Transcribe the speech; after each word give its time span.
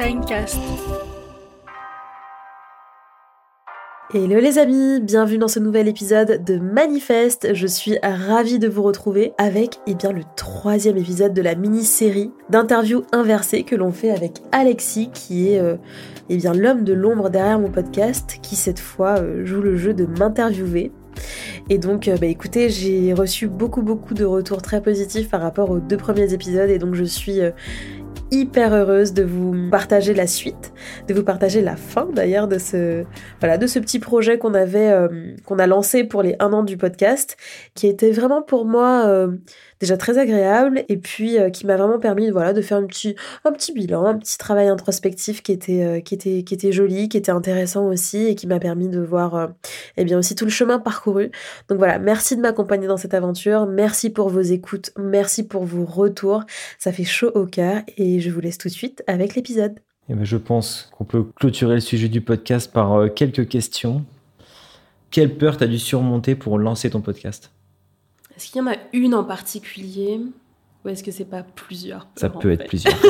Hello 0.00 0.22
les 4.38 4.58
amis, 4.58 5.00
bienvenue 5.00 5.38
dans 5.38 5.48
ce 5.48 5.58
nouvel 5.58 5.88
épisode 5.88 6.44
de 6.44 6.56
Manifeste. 6.56 7.52
Je 7.52 7.66
suis 7.66 7.98
ravie 8.00 8.60
de 8.60 8.68
vous 8.68 8.84
retrouver 8.84 9.32
avec 9.38 9.80
eh 9.88 9.96
bien, 9.96 10.12
le 10.12 10.22
troisième 10.36 10.98
épisode 10.98 11.34
de 11.34 11.42
la 11.42 11.56
mini-série 11.56 12.30
d'interviews 12.48 13.02
inversées 13.10 13.64
que 13.64 13.74
l'on 13.74 13.90
fait 13.90 14.12
avec 14.12 14.34
Alexis, 14.52 15.10
qui 15.12 15.48
est 15.48 15.58
euh, 15.58 15.74
eh 16.28 16.36
bien, 16.36 16.54
l'homme 16.54 16.84
de 16.84 16.92
l'ombre 16.92 17.28
derrière 17.28 17.58
mon 17.58 17.70
podcast, 17.70 18.38
qui 18.40 18.54
cette 18.54 18.78
fois 18.78 19.18
euh, 19.18 19.44
joue 19.44 19.62
le 19.62 19.76
jeu 19.76 19.94
de 19.94 20.06
m'interviewer. 20.06 20.92
Et 21.70 21.78
donc, 21.78 22.06
euh, 22.06 22.16
bah, 22.16 22.26
écoutez, 22.26 22.68
j'ai 22.68 23.12
reçu 23.14 23.48
beaucoup 23.48 23.82
beaucoup 23.82 24.14
de 24.14 24.24
retours 24.24 24.62
très 24.62 24.80
positifs 24.80 25.28
par 25.28 25.40
rapport 25.40 25.70
aux 25.70 25.80
deux 25.80 25.96
premiers 25.96 26.32
épisodes 26.32 26.70
et 26.70 26.78
donc 26.78 26.94
je 26.94 27.02
suis 27.02 27.40
hyper 28.30 28.74
heureuse 28.74 29.12
de 29.12 29.22
vous 29.22 29.70
partager 29.70 30.14
la 30.14 30.26
suite, 30.26 30.72
de 31.06 31.14
vous 31.14 31.22
partager 31.22 31.60
la 31.62 31.76
fin 31.76 32.08
d'ailleurs 32.12 32.48
de 32.48 32.58
ce 32.58 33.04
voilà 33.40 33.58
de 33.58 33.66
ce 33.66 33.78
petit 33.78 33.98
projet 33.98 34.38
qu'on 34.38 34.54
avait 34.54 34.90
euh, 34.90 35.34
qu'on 35.44 35.58
a 35.58 35.66
lancé 35.66 36.04
pour 36.04 36.22
les 36.22 36.36
un 36.40 36.52
an 36.52 36.62
du 36.62 36.76
podcast, 36.76 37.36
qui 37.74 37.86
était 37.86 38.10
vraiment 38.10 38.42
pour 38.42 38.64
moi 38.64 39.04
euh, 39.06 39.28
déjà 39.80 39.96
très 39.96 40.18
agréable 40.18 40.84
et 40.88 40.96
puis 40.96 41.38
euh, 41.38 41.50
qui 41.50 41.66
m'a 41.66 41.76
vraiment 41.76 41.98
permis 41.98 42.30
voilà 42.30 42.52
de 42.52 42.60
faire 42.60 42.78
un 42.78 42.86
petit 42.86 43.14
un 43.44 43.52
petit 43.52 43.72
bilan, 43.72 44.04
un 44.06 44.18
petit 44.18 44.38
travail 44.38 44.68
introspectif 44.68 45.42
qui 45.42 45.52
était 45.52 45.84
euh, 45.84 46.00
qui 46.00 46.14
était 46.14 46.42
qui 46.42 46.54
était 46.54 46.72
joli, 46.72 47.08
qui 47.08 47.16
était 47.16 47.32
intéressant 47.32 47.86
aussi 47.86 48.26
et 48.26 48.34
qui 48.34 48.46
m'a 48.46 48.58
permis 48.58 48.88
de 48.88 49.00
voir 49.00 49.34
euh, 49.34 49.46
eh 49.96 50.04
bien 50.04 50.18
aussi 50.18 50.34
tout 50.34 50.44
le 50.44 50.50
chemin 50.50 50.78
parcouru. 50.78 51.30
Donc 51.68 51.78
voilà, 51.78 51.98
merci 51.98 52.36
de 52.36 52.40
m'accompagner 52.40 52.86
dans 52.86 52.96
cette 52.96 53.14
aventure, 53.14 53.66
merci 53.66 54.10
pour 54.10 54.28
vos 54.28 54.40
écoutes, 54.40 54.92
merci 54.98 55.46
pour 55.46 55.64
vos 55.64 55.84
retours, 55.84 56.44
ça 56.78 56.92
fait 56.92 57.04
chaud 57.04 57.30
au 57.34 57.46
cœur 57.46 57.82
et 57.96 58.20
je 58.20 58.30
vous 58.30 58.40
laisse 58.40 58.58
tout 58.58 58.68
de 58.68 58.72
suite 58.72 59.02
avec 59.06 59.34
l'épisode. 59.34 59.78
Eh 60.10 60.14
ben, 60.14 60.24
je 60.24 60.38
pense 60.38 60.90
qu'on 60.96 61.04
peut 61.04 61.24
clôturer 61.36 61.74
le 61.74 61.80
sujet 61.80 62.08
du 62.08 62.22
podcast 62.22 62.72
par 62.72 63.12
quelques 63.14 63.46
questions. 63.46 64.04
Quelle 65.10 65.36
peur 65.36 65.58
t'as 65.58 65.66
dû 65.66 65.78
surmonter 65.78 66.34
pour 66.34 66.58
lancer 66.58 66.88
ton 66.90 67.02
podcast? 67.02 67.50
Est-ce 68.38 68.52
qu'il 68.52 68.60
y 68.60 68.64
en 68.64 68.68
a 68.68 68.76
une 68.92 69.16
en 69.16 69.24
particulier 69.24 70.20
ou 70.84 70.88
est-ce 70.88 71.02
que 71.02 71.10
c'est 71.10 71.24
pas 71.24 71.42
plusieurs 71.42 72.06
Ça 72.14 72.30
peut 72.30 72.52
être 72.52 72.68
plusieurs. 72.68 72.94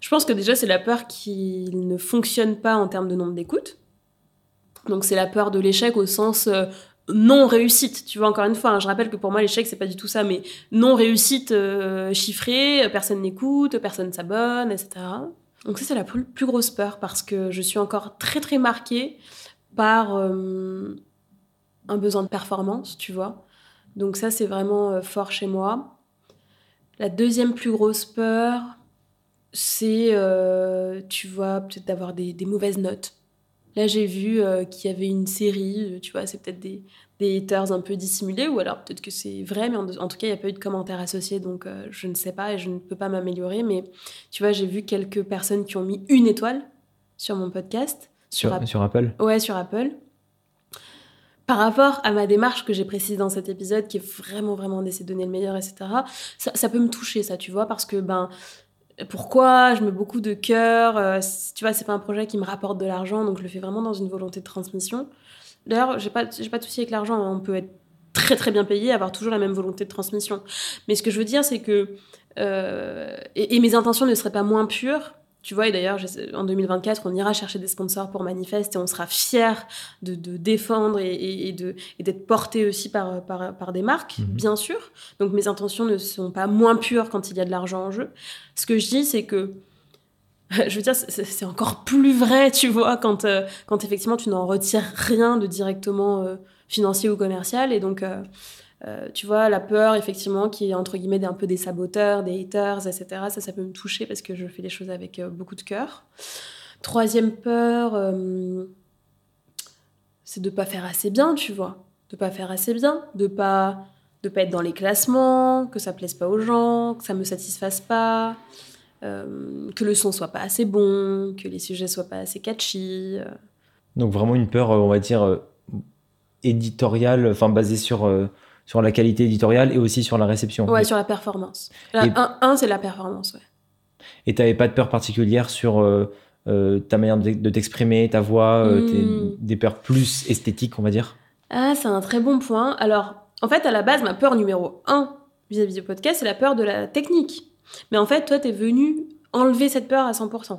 je 0.00 0.08
pense 0.08 0.24
que 0.24 0.32
déjà 0.32 0.54
c'est 0.54 0.68
la 0.68 0.78
peur 0.78 1.08
qu'il 1.08 1.88
ne 1.88 1.96
fonctionne 1.96 2.54
pas 2.60 2.76
en 2.76 2.86
termes 2.86 3.08
de 3.08 3.16
nombre 3.16 3.32
d'écoutes. 3.32 3.78
Donc 4.86 5.04
c'est 5.04 5.16
la 5.16 5.26
peur 5.26 5.50
de 5.50 5.58
l'échec 5.58 5.96
au 5.96 6.06
sens 6.06 6.46
euh, 6.46 6.66
non 7.08 7.48
réussite. 7.48 8.04
Tu 8.04 8.18
vois 8.18 8.28
encore 8.28 8.44
une 8.44 8.54
fois, 8.54 8.70
hein, 8.70 8.78
je 8.78 8.86
rappelle 8.86 9.10
que 9.10 9.16
pour 9.16 9.32
moi 9.32 9.40
l'échec 9.40 9.66
c'est 9.66 9.74
pas 9.74 9.88
du 9.88 9.96
tout 9.96 10.06
ça, 10.06 10.22
mais 10.22 10.42
non 10.70 10.94
réussite 10.94 11.50
euh, 11.50 12.14
chiffrée, 12.14 12.88
personne 12.92 13.20
n'écoute, 13.20 13.78
personne 13.78 14.12
s'abonne, 14.12 14.70
etc. 14.70 14.90
Donc 15.64 15.80
ça 15.80 15.84
c'est 15.84 15.96
la 15.96 16.04
plus, 16.04 16.46
grosse 16.46 16.70
peur 16.70 17.00
parce 17.00 17.20
que 17.20 17.50
je 17.50 17.62
suis 17.62 17.80
encore 17.80 18.16
très 18.16 18.38
très 18.38 18.58
marquée 18.58 19.18
par 19.74 20.14
euh, 20.14 20.94
un 21.88 21.98
besoin 21.98 22.22
de 22.22 22.28
performance, 22.28 22.96
tu 22.98 23.12
vois. 23.12 23.44
Donc 23.96 24.16
ça, 24.16 24.30
c'est 24.30 24.46
vraiment 24.46 24.90
euh, 24.90 25.02
fort 25.02 25.30
chez 25.30 25.46
moi. 25.46 25.98
La 26.98 27.08
deuxième 27.08 27.54
plus 27.54 27.70
grosse 27.70 28.04
peur, 28.04 28.62
c'est, 29.52 30.08
euh, 30.12 31.00
tu 31.08 31.28
vois, 31.28 31.60
peut-être 31.60 31.86
d'avoir 31.86 32.12
des, 32.12 32.36
mauvaises 32.46 32.78
notes. 32.78 33.14
Là, 33.76 33.88
j'ai 33.88 34.06
vu 34.06 34.40
euh, 34.40 34.64
qu'il 34.64 34.90
y 34.90 34.94
avait 34.94 35.08
une 35.08 35.26
série, 35.26 35.98
tu 36.00 36.12
vois, 36.12 36.26
c'est 36.26 36.40
peut-être 36.40 36.60
des, 36.60 36.84
des 37.18 37.36
haters 37.36 37.72
un 37.72 37.80
peu 37.80 37.96
dissimulés, 37.96 38.46
ou 38.46 38.60
alors 38.60 38.84
peut-être 38.84 39.00
que 39.00 39.10
c'est 39.10 39.42
vrai, 39.42 39.68
mais 39.68 39.76
en, 39.76 39.86
tout 39.86 40.16
cas, 40.16 40.28
il 40.28 40.30
n'y 40.30 40.32
a 40.32 40.36
pas 40.36 40.48
eu 40.48 40.52
de 40.52 40.58
commentaires 40.58 41.00
associés, 41.00 41.40
donc 41.40 41.66
je 41.90 42.06
ne 42.06 42.14
sais 42.14 42.32
pas 42.32 42.52
et 42.52 42.58
je 42.58 42.70
ne 42.70 42.78
peux 42.78 42.94
pas 42.94 43.08
m'améliorer. 43.08 43.64
Mais 43.64 43.84
tu 44.30 44.44
vois, 44.44 44.52
j'ai 44.52 44.66
vu 44.66 44.82
quelques 44.82 45.24
personnes 45.24 45.64
qui 45.64 45.76
ont 45.76 45.84
mis 45.84 46.04
une 46.08 46.28
étoile 46.28 46.62
sur 47.16 47.34
mon 47.34 47.50
podcast. 47.50 48.10
Sur, 48.30 48.56
sur 48.66 48.82
Apple? 48.82 49.12
Ouais, 49.18 49.40
sur 49.40 49.56
Apple 49.56 49.90
par 51.46 51.58
rapport 51.58 52.00
à 52.04 52.12
ma 52.12 52.26
démarche 52.26 52.64
que 52.64 52.72
j'ai 52.72 52.84
précisée 52.84 53.16
dans 53.16 53.28
cet 53.28 53.48
épisode, 53.48 53.86
qui 53.86 53.98
est 53.98 54.18
vraiment, 54.18 54.54
vraiment 54.54 54.82
d'essayer 54.82 55.04
de 55.04 55.12
donner 55.12 55.26
le 55.26 55.30
meilleur, 55.30 55.56
etc., 55.56 55.74
ça, 56.38 56.68
peut 56.68 56.78
me 56.78 56.88
toucher, 56.88 57.22
ça, 57.22 57.36
tu 57.36 57.50
vois, 57.50 57.66
parce 57.66 57.84
que, 57.84 57.96
ben, 57.96 58.30
pourquoi 59.08 59.74
je 59.74 59.82
mets 59.82 59.90
beaucoup 59.90 60.20
de 60.20 60.32
cœur, 60.32 60.96
euh, 60.96 61.20
tu 61.54 61.64
vois, 61.64 61.72
c'est 61.72 61.84
pas 61.84 61.92
un 61.92 61.98
projet 61.98 62.26
qui 62.26 62.38
me 62.38 62.44
rapporte 62.44 62.78
de 62.78 62.86
l'argent, 62.86 63.24
donc 63.24 63.38
je 63.38 63.42
le 63.42 63.48
fais 63.48 63.58
vraiment 63.58 63.82
dans 63.82 63.92
une 63.92 64.08
volonté 64.08 64.40
de 64.40 64.44
transmission. 64.44 65.08
D'ailleurs, 65.66 65.98
j'ai 65.98 66.10
pas, 66.10 66.24
pas 66.24 66.58
de 66.58 66.64
souci 66.64 66.80
avec 66.80 66.90
l'argent, 66.90 67.14
hein. 67.14 67.36
on 67.36 67.40
peut 67.40 67.56
être 67.56 67.70
très 68.12 68.36
très 68.36 68.50
bien 68.50 68.64
payé, 68.64 68.92
avoir 68.92 69.12
toujours 69.12 69.32
la 69.32 69.38
même 69.38 69.52
volonté 69.52 69.84
de 69.84 69.90
transmission. 69.90 70.42
Mais 70.88 70.94
ce 70.94 71.02
que 71.02 71.10
je 71.10 71.18
veux 71.18 71.24
dire, 71.24 71.44
c'est 71.44 71.60
que, 71.60 71.96
euh, 72.38 73.16
et 73.34 73.60
mes 73.60 73.74
intentions 73.74 74.06
ne 74.06 74.14
seraient 74.14 74.32
pas 74.32 74.42
moins 74.42 74.66
pures 74.66 75.14
tu 75.44 75.54
vois, 75.54 75.68
et 75.68 75.72
d'ailleurs, 75.72 75.98
en 76.32 76.44
2024, 76.44 77.02
on 77.04 77.14
ira 77.14 77.34
chercher 77.34 77.58
des 77.58 77.68
sponsors 77.68 78.10
pour 78.10 78.22
Manifest 78.22 78.74
et 78.74 78.78
on 78.78 78.86
sera 78.86 79.06
fiers 79.06 79.66
de, 80.00 80.14
défendre 80.38 80.98
et, 80.98 81.52
de, 81.52 81.76
d'être 82.00 82.26
portés 82.26 82.66
aussi 82.66 82.90
par, 82.90 83.22
par, 83.26 83.72
des 83.72 83.82
marques, 83.82 84.18
mhm. 84.18 84.24
bien 84.24 84.56
sûr. 84.56 84.78
Donc 85.20 85.34
mes 85.34 85.46
intentions 85.46 85.84
ne 85.84 85.98
sont 85.98 86.30
pas 86.30 86.46
moins 86.46 86.76
pures 86.76 87.10
quand 87.10 87.30
il 87.30 87.36
y 87.36 87.40
a 87.40 87.44
de 87.44 87.50
l'argent 87.50 87.84
en 87.84 87.90
jeu. 87.90 88.08
Ce 88.54 88.64
que 88.64 88.78
je 88.78 88.88
dis, 88.88 89.04
c'est 89.04 89.26
que, 89.26 89.52
je 90.50 90.76
veux 90.76 90.82
dire, 90.82 90.94
c'est 90.96 91.44
encore 91.44 91.84
plus 91.84 92.18
vrai, 92.18 92.50
tu 92.50 92.68
vois, 92.68 92.96
quand, 92.96 93.26
euh, 93.26 93.46
quand 93.66 93.84
effectivement 93.84 94.16
tu 94.16 94.30
n'en 94.30 94.46
retires 94.46 94.94
rien 94.94 95.36
de 95.36 95.46
directement 95.46 96.22
euh, 96.22 96.36
financier 96.68 97.10
ou 97.10 97.18
commercial. 97.18 97.70
Et 97.70 97.80
donc, 97.80 98.02
euh, 98.02 98.22
euh, 98.86 99.08
tu 99.14 99.26
vois, 99.26 99.48
la 99.48 99.60
peur, 99.60 99.94
effectivement, 99.94 100.48
qui 100.50 100.70
est 100.70 100.74
entre 100.74 100.98
guillemets 100.98 101.24
un 101.24 101.32
peu 101.32 101.46
des 101.46 101.56
saboteurs, 101.56 102.22
des 102.22 102.40
haters, 102.40 102.86
etc. 102.86 103.06
Ça, 103.30 103.40
ça 103.40 103.52
peut 103.52 103.62
me 103.62 103.72
toucher 103.72 104.06
parce 104.06 104.20
que 104.20 104.34
je 104.34 104.46
fais 104.46 104.62
les 104.62 104.68
choses 104.68 104.90
avec 104.90 105.18
euh, 105.18 105.30
beaucoup 105.30 105.54
de 105.54 105.62
cœur. 105.62 106.04
Troisième 106.82 107.32
peur, 107.32 107.94
euh, 107.94 108.66
c'est 110.24 110.42
de 110.42 110.50
pas 110.50 110.66
faire 110.66 110.84
assez 110.84 111.10
bien, 111.10 111.34
tu 111.34 111.52
vois. 111.52 111.84
De 112.10 112.16
pas 112.16 112.30
faire 112.30 112.50
assez 112.50 112.74
bien, 112.74 113.02
de 113.14 113.26
pas 113.26 113.86
de 114.22 114.30
pas 114.30 114.42
être 114.42 114.50
dans 114.50 114.62
les 114.62 114.72
classements, 114.72 115.66
que 115.66 115.78
ça 115.78 115.92
plaise 115.92 116.14
pas 116.14 116.28
aux 116.28 116.38
gens, 116.38 116.94
que 116.94 117.04
ça 117.04 117.12
me 117.12 117.24
satisfasse 117.24 117.82
pas, 117.82 118.36
que 119.02 119.84
le 119.84 119.94
son 119.94 120.12
soit 120.12 120.28
pas 120.28 120.40
assez 120.40 120.64
bon, 120.64 121.34
que 121.36 121.46
les 121.46 121.58
sujets 121.58 121.86
soient 121.86 122.08
pas 122.08 122.16
assez 122.16 122.40
catchy. 122.40 123.18
Donc 123.96 124.14
vraiment 124.14 124.34
une 124.34 124.48
peur, 124.48 124.70
on 124.70 124.88
va 124.88 124.98
dire 124.98 125.42
éditoriale, 126.42 127.26
enfin 127.26 127.50
basée 127.50 127.76
sur 127.76 128.08
sur 128.66 128.82
la 128.82 128.92
qualité 128.92 129.24
éditoriale 129.24 129.72
et 129.72 129.78
aussi 129.78 130.02
sur 130.02 130.18
la 130.18 130.26
réception. 130.26 130.68
Ouais, 130.68 130.84
sur 130.84 130.96
la 130.96 131.04
performance. 131.04 131.70
un, 131.92 132.56
c'est 132.56 132.66
la 132.66 132.78
performance, 132.78 133.34
ouais. 133.34 133.40
Et 134.26 134.34
tu 134.34 134.42
n'avais 134.42 134.54
pas 134.54 134.68
de 134.68 134.72
peur 134.72 134.88
particulière 134.88 135.50
sur 135.50 135.80
euh, 135.80 136.12
euh, 136.46 136.78
ta 136.78 136.98
manière 136.98 137.18
de 137.18 137.50
t'exprimer, 137.50 138.08
ta 138.10 138.20
voix, 138.20 138.66
euh, 138.66 138.80
hmm. 138.80 139.36
des 139.38 139.56
peurs 139.56 139.80
plus 139.80 140.28
esthétiques, 140.28 140.78
on 140.78 140.82
va 140.82 140.90
dire? 140.90 141.16
Ah, 141.50 141.74
c'est 141.74 141.88
un 141.88 142.00
très 142.00 142.20
bon 142.20 142.38
point. 142.38 142.72
Alors, 142.78 143.14
en 143.42 143.48
fait, 143.48 143.66
à 143.66 143.70
la 143.70 143.82
base, 143.82 144.02
ma 144.02 144.14
peur 144.14 144.34
numéro 144.34 144.82
un 144.86 145.16
vis-à-vis 145.50 145.74
du 145.74 145.82
podcast, 145.82 146.20
c'est 146.20 146.24
la 146.24 146.34
peur 146.34 146.54
de 146.54 146.62
la 146.62 146.86
technique. 146.86 147.44
Mais 147.90 147.98
en 147.98 148.06
fait, 148.06 148.24
toi, 148.24 148.38
tu 148.38 148.48
es 148.48 148.52
venu 148.52 149.08
enlever 149.32 149.68
cette 149.68 149.88
peur 149.88 150.06
à 150.06 150.12
100%. 150.12 150.58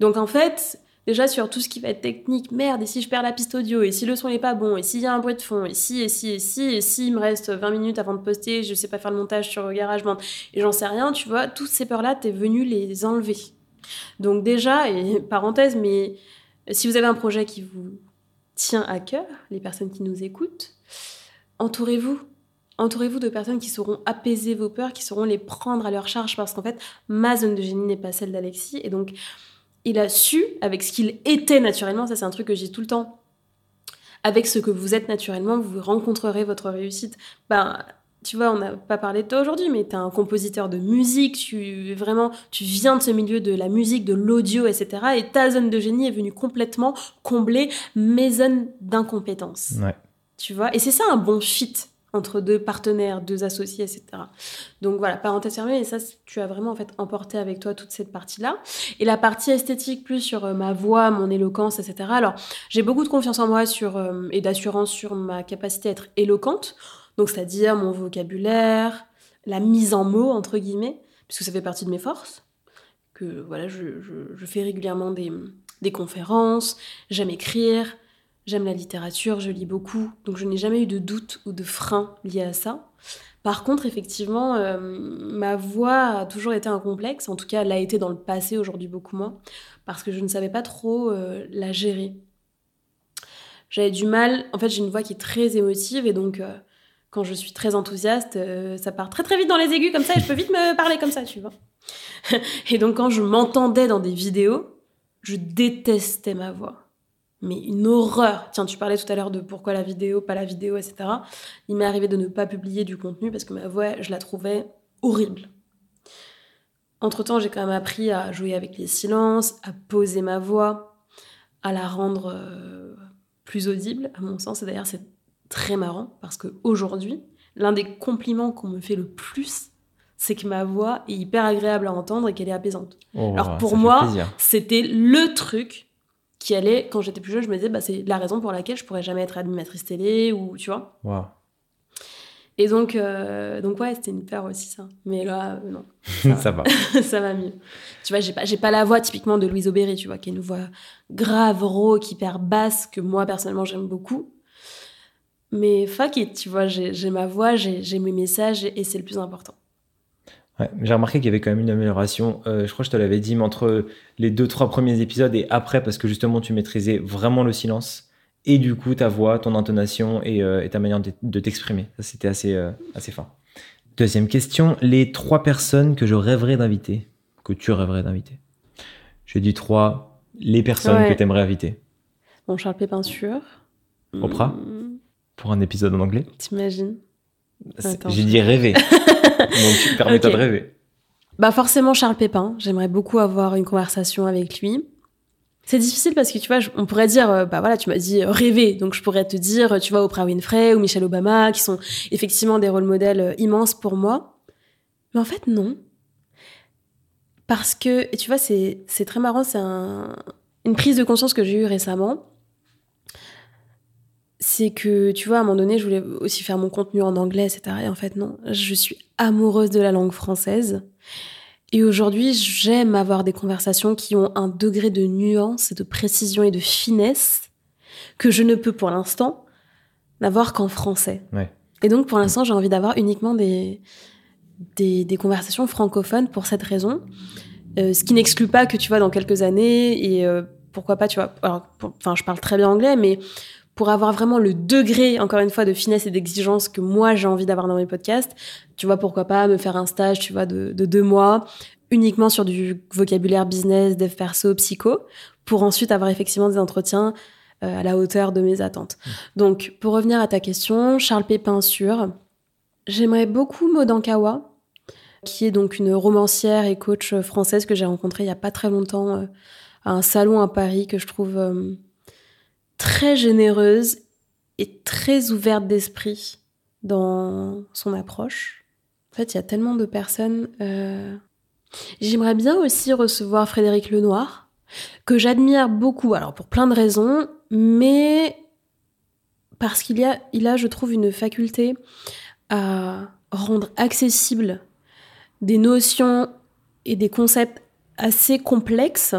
Donc, 0.00 0.16
en 0.16 0.26
fait, 0.26 0.78
Déjà 1.06 1.26
sur 1.26 1.50
tout 1.50 1.60
ce 1.60 1.68
qui 1.68 1.80
va 1.80 1.88
être 1.88 2.00
technique, 2.00 2.52
merde, 2.52 2.82
et 2.82 2.86
si 2.86 3.02
je 3.02 3.08
perds 3.08 3.22
la 3.22 3.32
piste 3.32 3.56
audio, 3.56 3.82
et 3.82 3.90
si 3.90 4.06
le 4.06 4.14
son 4.14 4.28
n'est 4.28 4.38
pas 4.38 4.54
bon, 4.54 4.76
et 4.76 4.84
s'il 4.84 5.00
y 5.00 5.06
a 5.06 5.12
un 5.12 5.18
bruit 5.18 5.34
de 5.34 5.42
fond, 5.42 5.64
et 5.64 5.74
si, 5.74 6.00
et 6.00 6.08
si, 6.08 6.30
et 6.30 6.38
si, 6.38 6.62
et 6.62 6.80
si 6.80 7.08
il 7.08 7.14
me 7.14 7.18
reste 7.18 7.50
20 7.50 7.70
minutes 7.70 7.98
avant 7.98 8.14
de 8.14 8.20
poster, 8.20 8.62
je 8.62 8.72
sais 8.74 8.86
pas 8.86 8.98
faire 8.98 9.10
le 9.10 9.16
montage 9.16 9.50
sur 9.50 9.72
GarageBand, 9.72 10.16
et 10.54 10.60
j'en 10.60 10.70
sais 10.70 10.86
rien, 10.86 11.10
tu 11.10 11.28
vois, 11.28 11.48
toutes 11.48 11.70
ces 11.70 11.86
peurs-là, 11.86 12.14
t'es 12.14 12.30
venu 12.30 12.64
les 12.64 13.04
enlever. 13.04 13.36
Donc 14.20 14.44
déjà, 14.44 14.88
et 14.88 15.20
parenthèse, 15.28 15.74
mais 15.74 16.14
si 16.70 16.86
vous 16.86 16.96
avez 16.96 17.06
un 17.06 17.14
projet 17.14 17.44
qui 17.44 17.62
vous 17.62 17.98
tient 18.54 18.82
à 18.82 19.00
cœur, 19.00 19.26
les 19.50 19.58
personnes 19.58 19.90
qui 19.90 20.04
nous 20.04 20.22
écoutent, 20.22 20.74
entourez-vous. 21.58 22.20
Entourez-vous 22.78 23.18
de 23.18 23.28
personnes 23.28 23.58
qui 23.58 23.68
sauront 23.68 24.00
apaiser 24.06 24.54
vos 24.54 24.70
peurs, 24.70 24.92
qui 24.92 25.04
sauront 25.04 25.24
les 25.24 25.38
prendre 25.38 25.84
à 25.84 25.90
leur 25.90 26.06
charge, 26.06 26.36
parce 26.36 26.52
qu'en 26.52 26.62
fait, 26.62 26.80
ma 27.08 27.36
zone 27.36 27.54
de 27.54 27.62
génie 27.62 27.86
n'est 27.86 27.96
pas 27.96 28.12
celle 28.12 28.32
d'Alexis, 28.32 28.80
et 28.82 28.88
donc 28.88 29.12
il 29.84 29.98
a 29.98 30.08
su, 30.08 30.44
avec 30.60 30.82
ce 30.82 30.92
qu'il 30.92 31.18
était 31.24 31.60
naturellement, 31.60 32.06
ça 32.06 32.16
c'est 32.16 32.24
un 32.24 32.30
truc 32.30 32.46
que 32.46 32.54
j'ai 32.54 32.70
tout 32.70 32.80
le 32.80 32.86
temps, 32.86 33.20
avec 34.22 34.46
ce 34.46 34.58
que 34.58 34.70
vous 34.70 34.94
êtes 34.94 35.08
naturellement, 35.08 35.58
vous 35.58 35.80
rencontrerez 35.80 36.44
votre 36.44 36.70
réussite. 36.70 37.16
Ben, 37.50 37.84
tu 38.24 38.36
vois, 38.36 38.52
on 38.52 38.58
n'a 38.58 38.76
pas 38.76 38.98
parlé 38.98 39.24
de 39.24 39.28
toi 39.28 39.40
aujourd'hui, 39.40 39.68
mais 39.68 39.84
tu 39.84 39.90
es 39.90 39.94
un 39.96 40.10
compositeur 40.10 40.68
de 40.68 40.78
musique, 40.78 41.36
tu 41.36 41.92
vraiment, 41.94 42.30
tu 42.52 42.62
viens 42.62 42.96
de 42.96 43.02
ce 43.02 43.10
milieu 43.10 43.40
de 43.40 43.52
la 43.52 43.68
musique, 43.68 44.04
de 44.04 44.14
l'audio, 44.14 44.66
etc. 44.66 44.86
Et 45.16 45.28
ta 45.30 45.50
zone 45.50 45.70
de 45.70 45.80
génie 45.80 46.06
est 46.06 46.12
venue 46.12 46.32
complètement 46.32 46.94
combler 47.24 47.70
mes 47.96 48.30
zones 48.30 48.68
d'incompétence. 48.80 49.74
Ouais. 49.82 49.96
Tu 50.36 50.54
vois, 50.54 50.74
et 50.74 50.78
c'est 50.78 50.92
ça 50.92 51.04
un 51.10 51.16
bon 51.16 51.40
fit 51.40 51.74
entre 52.12 52.40
deux 52.40 52.58
partenaires, 52.58 53.20
deux 53.22 53.42
associés, 53.44 53.84
etc. 53.84 54.04
Donc 54.82 54.98
voilà, 54.98 55.16
parenthèse 55.16 55.54
fermée, 55.54 55.78
et 55.78 55.84
ça, 55.84 55.96
tu 56.26 56.40
as 56.40 56.46
vraiment 56.46 56.72
en 56.72 56.76
fait 56.76 56.88
emporté 56.98 57.38
avec 57.38 57.58
toi 57.60 57.74
toute 57.74 57.90
cette 57.90 58.12
partie-là. 58.12 58.58
Et 59.00 59.04
la 59.04 59.16
partie 59.16 59.50
esthétique, 59.50 60.04
plus 60.04 60.20
sur 60.20 60.44
euh, 60.44 60.52
ma 60.54 60.72
voix, 60.72 61.10
mon 61.10 61.30
éloquence, 61.30 61.78
etc. 61.78 62.08
Alors, 62.12 62.34
j'ai 62.68 62.82
beaucoup 62.82 63.04
de 63.04 63.08
confiance 63.08 63.38
en 63.38 63.48
moi 63.48 63.64
sur, 63.66 63.96
euh, 63.96 64.28
et 64.30 64.40
d'assurance 64.40 64.90
sur 64.90 65.14
ma 65.14 65.42
capacité 65.42 65.88
à 65.88 65.92
être 65.92 66.08
éloquente, 66.16 66.76
donc 67.16 67.30
c'est-à-dire 67.30 67.76
mon 67.76 67.92
vocabulaire, 67.92 69.06
la 69.46 69.60
mise 69.60 69.94
en 69.94 70.04
mots, 70.04 70.30
entre 70.30 70.58
guillemets, 70.58 71.00
puisque 71.28 71.42
ça 71.44 71.52
fait 71.52 71.62
partie 71.62 71.84
de 71.84 71.90
mes 71.90 71.98
forces. 71.98 72.44
que 73.14 73.40
voilà, 73.46 73.68
je, 73.68 74.00
je- 74.00 74.46
fais 74.46 74.62
régulièrement 74.62 75.10
des, 75.12 75.32
des 75.80 75.92
conférences, 75.92 76.76
j'aime 77.10 77.30
écrire, 77.30 77.96
j'aime 78.46 78.64
la 78.64 78.72
littérature, 78.72 79.40
je 79.40 79.50
lis 79.50 79.66
beaucoup, 79.66 80.10
donc 80.24 80.36
je 80.36 80.44
n'ai 80.44 80.56
jamais 80.56 80.82
eu 80.82 80.86
de 80.86 80.98
doute 80.98 81.40
ou 81.46 81.52
de 81.52 81.62
frein 81.62 82.14
lié 82.24 82.42
à 82.42 82.52
ça. 82.52 82.88
Par 83.42 83.64
contre, 83.64 83.86
effectivement, 83.86 84.54
euh, 84.54 84.78
ma 84.80 85.56
voix 85.56 86.18
a 86.20 86.26
toujours 86.26 86.52
été 86.52 86.68
un 86.68 86.78
complexe, 86.78 87.28
en 87.28 87.36
tout 87.36 87.46
cas, 87.46 87.62
elle 87.62 87.68
l'a 87.68 87.78
été 87.78 87.98
dans 87.98 88.08
le 88.08 88.16
passé, 88.16 88.56
aujourd'hui 88.56 88.88
beaucoup 88.88 89.16
moins, 89.16 89.38
parce 89.84 90.02
que 90.02 90.12
je 90.12 90.20
ne 90.20 90.28
savais 90.28 90.48
pas 90.48 90.62
trop 90.62 91.10
euh, 91.10 91.44
la 91.50 91.72
gérer. 91.72 92.14
J'avais 93.68 93.90
du 93.90 94.06
mal, 94.06 94.44
en 94.52 94.58
fait, 94.58 94.68
j'ai 94.68 94.82
une 94.82 94.90
voix 94.90 95.02
qui 95.02 95.14
est 95.14 95.20
très 95.20 95.56
émotive, 95.56 96.06
et 96.06 96.12
donc, 96.12 96.38
euh, 96.38 96.56
quand 97.10 97.24
je 97.24 97.34
suis 97.34 97.52
très 97.52 97.74
enthousiaste, 97.74 98.38
ça 98.78 98.92
part 98.92 99.10
très 99.10 99.22
très 99.22 99.36
vite 99.36 99.48
dans 99.48 99.58
les 99.58 99.72
aigus, 99.72 99.92
comme 99.92 100.04
ça, 100.04 100.14
et 100.16 100.20
je 100.20 100.26
peux 100.26 100.34
vite 100.34 100.50
me 100.50 100.76
parler 100.76 100.96
comme 100.98 101.10
ça, 101.10 101.24
tu 101.24 101.40
vois. 101.40 101.52
et 102.70 102.78
donc, 102.78 102.96
quand 102.96 103.10
je 103.10 103.22
m'entendais 103.22 103.86
dans 103.88 104.00
des 104.00 104.14
vidéos, 104.14 104.78
je 105.22 105.36
détestais 105.36 106.34
ma 106.34 106.52
voix. 106.52 106.81
Mais 107.42 107.58
une 107.58 107.86
horreur. 107.86 108.48
Tiens, 108.52 108.64
tu 108.64 108.78
parlais 108.78 108.96
tout 108.96 109.10
à 109.12 109.16
l'heure 109.16 109.32
de 109.32 109.40
pourquoi 109.40 109.72
la 109.72 109.82
vidéo, 109.82 110.20
pas 110.20 110.34
la 110.34 110.44
vidéo, 110.44 110.76
etc. 110.76 110.94
Il 111.68 111.76
m'est 111.76 111.84
arrivé 111.84 112.06
de 112.06 112.16
ne 112.16 112.28
pas 112.28 112.46
publier 112.46 112.84
du 112.84 112.96
contenu 112.96 113.30
parce 113.30 113.44
que 113.44 113.52
ma 113.52 113.66
voix, 113.66 114.00
je 114.00 114.10
la 114.10 114.18
trouvais 114.18 114.66
horrible. 115.02 115.48
Entre-temps, 117.00 117.40
j'ai 117.40 117.48
quand 117.48 117.60
même 117.60 117.70
appris 117.74 118.12
à 118.12 118.30
jouer 118.30 118.54
avec 118.54 118.78
les 118.78 118.86
silences, 118.86 119.56
à 119.64 119.72
poser 119.72 120.22
ma 120.22 120.38
voix, 120.38 120.96
à 121.64 121.72
la 121.72 121.88
rendre 121.88 122.32
euh, 122.32 122.94
plus 123.44 123.66
audible, 123.68 124.12
à 124.14 124.20
mon 124.20 124.38
sens. 124.38 124.62
Et 124.62 124.66
d'ailleurs, 124.66 124.86
c'est 124.86 125.02
très 125.48 125.76
marrant 125.76 126.16
parce 126.20 126.36
qu'aujourd'hui, 126.36 127.20
l'un 127.56 127.72
des 127.72 127.98
compliments 127.98 128.52
qu'on 128.52 128.68
me 128.68 128.80
fait 128.80 128.94
le 128.94 129.08
plus, 129.08 129.72
c'est 130.16 130.36
que 130.36 130.46
ma 130.46 130.62
voix 130.62 131.02
est 131.08 131.14
hyper 131.14 131.44
agréable 131.44 131.88
à 131.88 131.92
entendre 131.92 132.28
et 132.28 132.34
qu'elle 132.34 132.48
est 132.48 132.52
apaisante. 132.52 132.96
Oh, 133.14 133.32
Alors, 133.32 133.58
pour 133.58 133.76
moi. 133.76 134.08
C'était 134.38 134.82
le 134.82 135.34
truc 135.34 135.88
qui 136.44 136.54
allait, 136.54 136.88
quand 136.90 137.00
j'étais 137.00 137.20
plus 137.20 137.32
jeune, 137.32 137.42
je 137.42 137.48
me 137.48 137.56
disais, 137.56 137.68
bah, 137.68 137.80
c'est 137.80 138.04
la 138.06 138.18
raison 138.18 138.40
pour 138.40 138.52
laquelle 138.52 138.76
je 138.76 138.84
pourrais 138.84 139.02
jamais 139.02 139.22
être 139.22 139.38
animatrice 139.38 139.84
télé 139.84 140.32
ou 140.32 140.56
tu 140.56 140.70
vois. 140.70 140.98
Et 142.58 142.68
donc, 142.68 142.94
euh, 142.94 143.60
donc 143.60 143.80
ouais, 143.80 143.94
c'était 143.94 144.10
une 144.10 144.24
peur 144.24 144.44
aussi 144.44 144.68
ça. 144.68 144.86
Mais 145.06 145.24
là, 145.24 145.60
euh, 145.64 145.70
non, 145.70 145.84
ça 146.36 146.50
va. 146.50 146.64
ça 147.02 147.20
va 147.20 147.34
mieux. 147.34 147.52
Tu 148.04 148.12
vois, 148.12 148.20
j'ai 148.20 148.32
pas, 148.32 148.44
j'ai 148.44 148.58
pas 148.58 148.70
la 148.70 148.84
voix 148.84 149.00
typiquement 149.00 149.38
de 149.38 149.46
Louise 149.46 149.68
Aubéry, 149.68 149.94
tu 149.96 150.06
vois, 150.06 150.18
qui 150.18 150.30
est 150.30 150.32
une 150.32 150.40
voix 150.40 150.68
grave, 151.10 151.64
rauque, 151.64 152.10
hyper 152.10 152.38
basse, 152.38 152.86
que 152.86 153.00
moi 153.00 153.24
personnellement 153.24 153.64
j'aime 153.64 153.86
beaucoup. 153.86 154.30
Mais 155.50 155.86
fuck 155.86 156.16
it, 156.16 156.34
tu 156.34 156.48
vois, 156.48 156.66
j'ai 156.66 157.10
ma 157.10 157.26
voix, 157.26 157.56
j'ai 157.56 157.98
mes 157.98 158.12
messages 158.12 158.64
et 158.64 158.84
c'est 158.84 158.98
le 158.98 159.04
plus 159.04 159.18
important. 159.18 159.54
Ouais, 160.60 160.70
j'ai 160.82 160.92
remarqué 160.94 161.18
qu'il 161.18 161.26
y 161.26 161.28
avait 161.28 161.40
quand 161.40 161.50
même 161.50 161.60
une 161.60 161.70
amélioration. 161.70 162.42
Euh, 162.46 162.66
je 162.66 162.72
crois 162.72 162.82
que 162.82 162.86
je 162.86 162.90
te 162.90 162.96
l'avais 162.96 163.20
dit, 163.20 163.34
mais 163.36 163.42
entre 163.42 163.86
les 164.18 164.30
deux, 164.30 164.46
trois 164.46 164.68
premiers 164.68 165.00
épisodes 165.00 165.34
et 165.34 165.46
après, 165.50 165.82
parce 165.82 165.96
que 165.98 166.06
justement, 166.08 166.40
tu 166.40 166.52
maîtrisais 166.52 166.98
vraiment 166.98 167.42
le 167.42 167.52
silence 167.52 168.10
et 168.44 168.58
du 168.58 168.74
coup, 168.74 168.94
ta 168.94 169.08
voix, 169.08 169.38
ton 169.38 169.54
intonation 169.54 170.20
et, 170.22 170.42
euh, 170.42 170.62
et 170.62 170.68
ta 170.68 170.78
manière 170.78 171.00
de, 171.22 171.40
t'exprimer. 171.40 171.86
Ça, 171.96 172.02
c'était 172.02 172.28
assez, 172.28 172.54
euh, 172.54 172.70
assez 172.94 173.12
fin. 173.12 173.28
Deuxième 173.96 174.28
question. 174.28 174.76
Les 174.82 175.12
trois 175.12 175.42
personnes 175.42 175.96
que 175.96 176.06
je 176.06 176.14
rêverais 176.14 176.56
d'inviter, 176.56 177.08
que 177.44 177.52
tu 177.52 177.72
rêverais 177.72 178.02
d'inviter. 178.02 178.38
Je 179.24 179.38
dis 179.38 179.54
trois, 179.54 180.20
les 180.38 180.62
personnes 180.62 180.96
Ouais. 181.02 181.08
que 181.08 181.14
tu 181.14 181.22
aimerais 181.22 181.40
inviter. 181.40 181.80
Bon, 182.46 182.56
Charles 182.56 182.76
Pépin 182.76 183.02
sûr. 183.02 183.40
Oprah 184.20 184.48
Hmm, 184.48 184.96
Pour 185.36 185.52
un 185.52 185.60
épisode 185.60 185.94
en 185.94 186.00
anglais. 186.00 186.26
T'imagines. 186.38 186.96
J'ai 188.08 188.24
dit 188.24 188.40
rêver. 188.40 188.74
Donc, 189.52 189.96
permets-toi 189.96 190.30
de 190.30 190.36
rêver. 190.36 190.74
Bah 191.38 191.50
forcément 191.50 191.94
Charles 191.94 192.16
Pépin, 192.16 192.54
j'aimerais 192.58 192.88
beaucoup 192.88 193.18
avoir 193.18 193.54
une 193.54 193.64
conversation 193.64 194.26
avec 194.26 194.60
lui. 194.60 194.84
C'est 195.64 195.78
difficile 195.78 196.14
parce 196.14 196.30
que 196.32 196.38
tu 196.38 196.48
vois, 196.48 196.58
on 196.76 196.86
pourrait 196.86 197.06
dire, 197.06 197.30
euh, 197.30 197.44
bah 197.46 197.60
voilà, 197.60 197.76
tu 197.76 197.88
m'as 197.88 197.96
dit 197.96 198.22
euh, 198.22 198.30
rêver, 198.30 198.74
donc 198.74 198.94
je 198.94 199.02
pourrais 199.02 199.24
te 199.26 199.36
dire, 199.36 199.80
tu 199.80 199.92
vois, 199.92 200.02
Oprah 200.04 200.24
Winfrey 200.24 200.74
ou 200.74 200.80
Michelle 200.80 201.04
Obama, 201.04 201.52
qui 201.52 201.60
sont 201.62 201.78
effectivement 202.10 202.58
des 202.58 202.68
rôles 202.68 202.84
modèles 202.84 203.20
euh, 203.20 203.34
immenses 203.38 203.72
pour 203.74 203.96
moi. 203.96 204.38
Mais 205.14 205.20
en 205.20 205.24
fait, 205.24 205.46
non. 205.46 205.76
Parce 207.46 207.74
que, 207.74 208.02
et 208.12 208.16
tu 208.16 208.28
vois, 208.28 208.38
c'est 208.38 208.82
c'est 208.86 209.04
très 209.04 209.20
marrant, 209.20 209.44
c'est 209.44 209.58
un- 209.58 210.16
une 210.64 210.74
prise 210.76 210.96
de 210.96 211.04
conscience 211.04 211.34
que 211.34 211.44
j'ai 211.44 211.58
eue 211.60 211.66
récemment. 211.66 212.24
C'est 214.44 214.70
que, 214.70 215.12
tu 215.12 215.28
vois, 215.28 215.38
à 215.38 215.40
un 215.40 215.44
moment 215.44 215.56
donné, 215.56 215.78
je 215.78 215.84
voulais 215.84 216.02
aussi 216.20 216.42
faire 216.42 216.58
mon 216.58 216.68
contenu 216.68 217.00
en 217.00 217.14
anglais, 217.14 217.46
etc. 217.46 217.76
Et 217.84 217.88
en 217.88 217.94
fait, 217.94 218.16
non, 218.16 218.38
je 218.44 218.74
suis 218.74 218.98
amoureuse 219.16 219.70
de 219.70 219.80
la 219.80 219.92
langue 219.92 220.10
française. 220.10 220.82
Et 221.70 221.84
aujourd'hui, 221.84 222.34
j'aime 222.34 222.96
avoir 222.96 223.22
des 223.22 223.32
conversations 223.32 223.94
qui 223.94 224.16
ont 224.16 224.32
un 224.34 224.48
degré 224.48 224.90
de 224.90 225.06
nuance 225.06 225.70
et 225.70 225.76
de 225.76 225.84
précision 225.84 226.42
et 226.42 226.50
de 226.50 226.58
finesse 226.58 227.50
que 228.18 228.32
je 228.32 228.42
ne 228.42 228.56
peux 228.56 228.72
pour 228.72 228.90
l'instant 228.90 229.46
n'avoir 230.20 230.52
qu'en 230.52 230.66
français. 230.66 231.22
Ouais. 231.32 231.52
Et 231.84 231.88
donc, 231.88 232.08
pour 232.08 232.18
l'instant, 232.18 232.42
j'ai 232.42 232.52
envie 232.52 232.68
d'avoir 232.68 232.98
uniquement 232.98 233.34
des, 233.34 233.80
des, 234.74 235.04
des 235.04 235.16
conversations 235.16 235.68
francophones 235.68 236.28
pour 236.28 236.46
cette 236.46 236.64
raison. 236.64 237.00
Euh, 237.78 237.92
ce 237.92 238.02
qui 238.02 238.12
n'exclut 238.12 238.48
pas 238.48 238.66
que, 238.66 238.76
tu 238.76 238.88
vois, 238.88 238.98
dans 238.98 239.10
quelques 239.10 239.42
années, 239.42 240.18
et 240.18 240.26
euh, 240.26 240.42
pourquoi 240.72 240.96
pas, 240.96 241.08
tu 241.08 241.20
vois, 241.20 241.32
enfin, 241.42 242.14
je 242.14 242.24
parle 242.24 242.40
très 242.40 242.56
bien 242.56 242.68
anglais, 242.68 242.96
mais 242.96 243.18
pour 243.74 243.88
avoir 243.88 244.12
vraiment 244.12 244.38
le 244.38 244.54
degré, 244.54 245.18
encore 245.18 245.40
une 245.40 245.50
fois, 245.50 245.64
de 245.64 245.72
finesse 245.72 246.06
et 246.06 246.10
d'exigence 246.10 246.68
que 246.68 246.80
moi 246.80 247.14
j'ai 247.14 247.26
envie 247.26 247.46
d'avoir 247.46 247.68
dans 247.68 247.76
mes 247.76 247.86
podcasts, 247.86 248.32
tu 248.76 248.86
vois, 248.86 248.98
pourquoi 248.98 249.24
pas 249.24 249.48
me 249.48 249.56
faire 249.56 249.76
un 249.76 249.86
stage, 249.86 250.20
tu 250.20 250.32
vois, 250.32 250.46
de, 250.46 250.72
de 250.72 250.84
deux 250.84 251.02
mois, 251.02 251.46
uniquement 251.90 252.28
sur 252.28 252.44
du 252.44 252.82
vocabulaire 252.92 253.46
business, 253.46 253.96
dev 253.96 254.14
perso, 254.14 254.54
psycho, 254.54 255.00
pour 255.44 255.62
ensuite 255.62 255.92
avoir 255.92 256.10
effectivement 256.10 256.48
des 256.48 256.58
entretiens 256.58 257.14
euh, 257.62 257.80
à 257.80 257.82
la 257.82 257.96
hauteur 257.96 258.32
de 258.32 258.40
mes 258.40 258.60
attentes. 258.60 258.98
Donc, 259.36 259.74
pour 259.80 259.94
revenir 259.94 260.20
à 260.20 260.28
ta 260.28 260.40
question, 260.40 260.98
Charles 260.98 261.24
Pépin 261.24 261.60
sûr. 261.60 262.10
J'aimerais 262.86 263.26
beaucoup 263.26 263.72
Maud 263.72 263.90
Ankawa, 263.90 264.52
qui 265.24 265.46
est 265.46 265.50
donc 265.52 265.78
une 265.78 265.94
romancière 265.94 266.64
et 266.64 266.76
coach 266.76 267.14
française 267.20 267.64
que 267.64 267.74
j'ai 267.74 267.84
rencontrée 267.84 268.24
il 268.24 268.26
y 268.26 268.30
a 268.30 268.34
pas 268.34 268.50
très 268.50 268.70
longtemps 268.70 269.16
euh, 269.16 269.26
à 269.84 269.92
un 269.92 270.02
salon 270.02 270.40
à 270.40 270.48
Paris 270.48 270.86
que 270.86 270.98
je 270.98 271.06
trouve 271.06 271.38
euh, 271.38 271.74
très 272.82 273.14
généreuse 273.14 273.98
et 274.58 274.80
très 274.80 275.30
ouverte 275.30 275.68
d'esprit 275.68 276.38
dans 276.82 277.62
son 277.72 277.94
approche. 277.94 278.64
En 279.12 279.16
fait, 279.16 279.32
il 279.32 279.36
y 279.36 279.40
a 279.40 279.44
tellement 279.44 279.76
de 279.76 279.86
personnes. 279.86 280.48
euh, 280.60 281.16
J'aimerais 282.00 282.34
bien 282.34 282.56
aussi 282.56 282.92
recevoir 282.92 283.48
Frédéric 283.48 283.90
Lenoir, 283.90 284.48
que 285.06 285.16
j'admire 285.16 285.68
beaucoup, 285.68 286.14
alors 286.14 286.34
pour 286.34 286.46
plein 286.46 286.66
de 286.66 286.74
raisons, 286.74 287.28
mais 287.50 288.36
parce 289.60 289.84
qu'il 289.84 290.02
a, 290.02 290.18
il 290.32 290.48
a, 290.48 290.56
je 290.56 290.66
trouve, 290.66 290.92
une 290.92 291.12
faculté 291.12 291.76
à 292.48 293.10
rendre 293.30 293.70
accessible 293.76 294.60
des 295.40 295.56
notions 295.56 296.28
et 296.84 296.96
des 296.96 297.08
concepts 297.08 297.62
assez 297.96 298.40
complexes. 298.40 299.14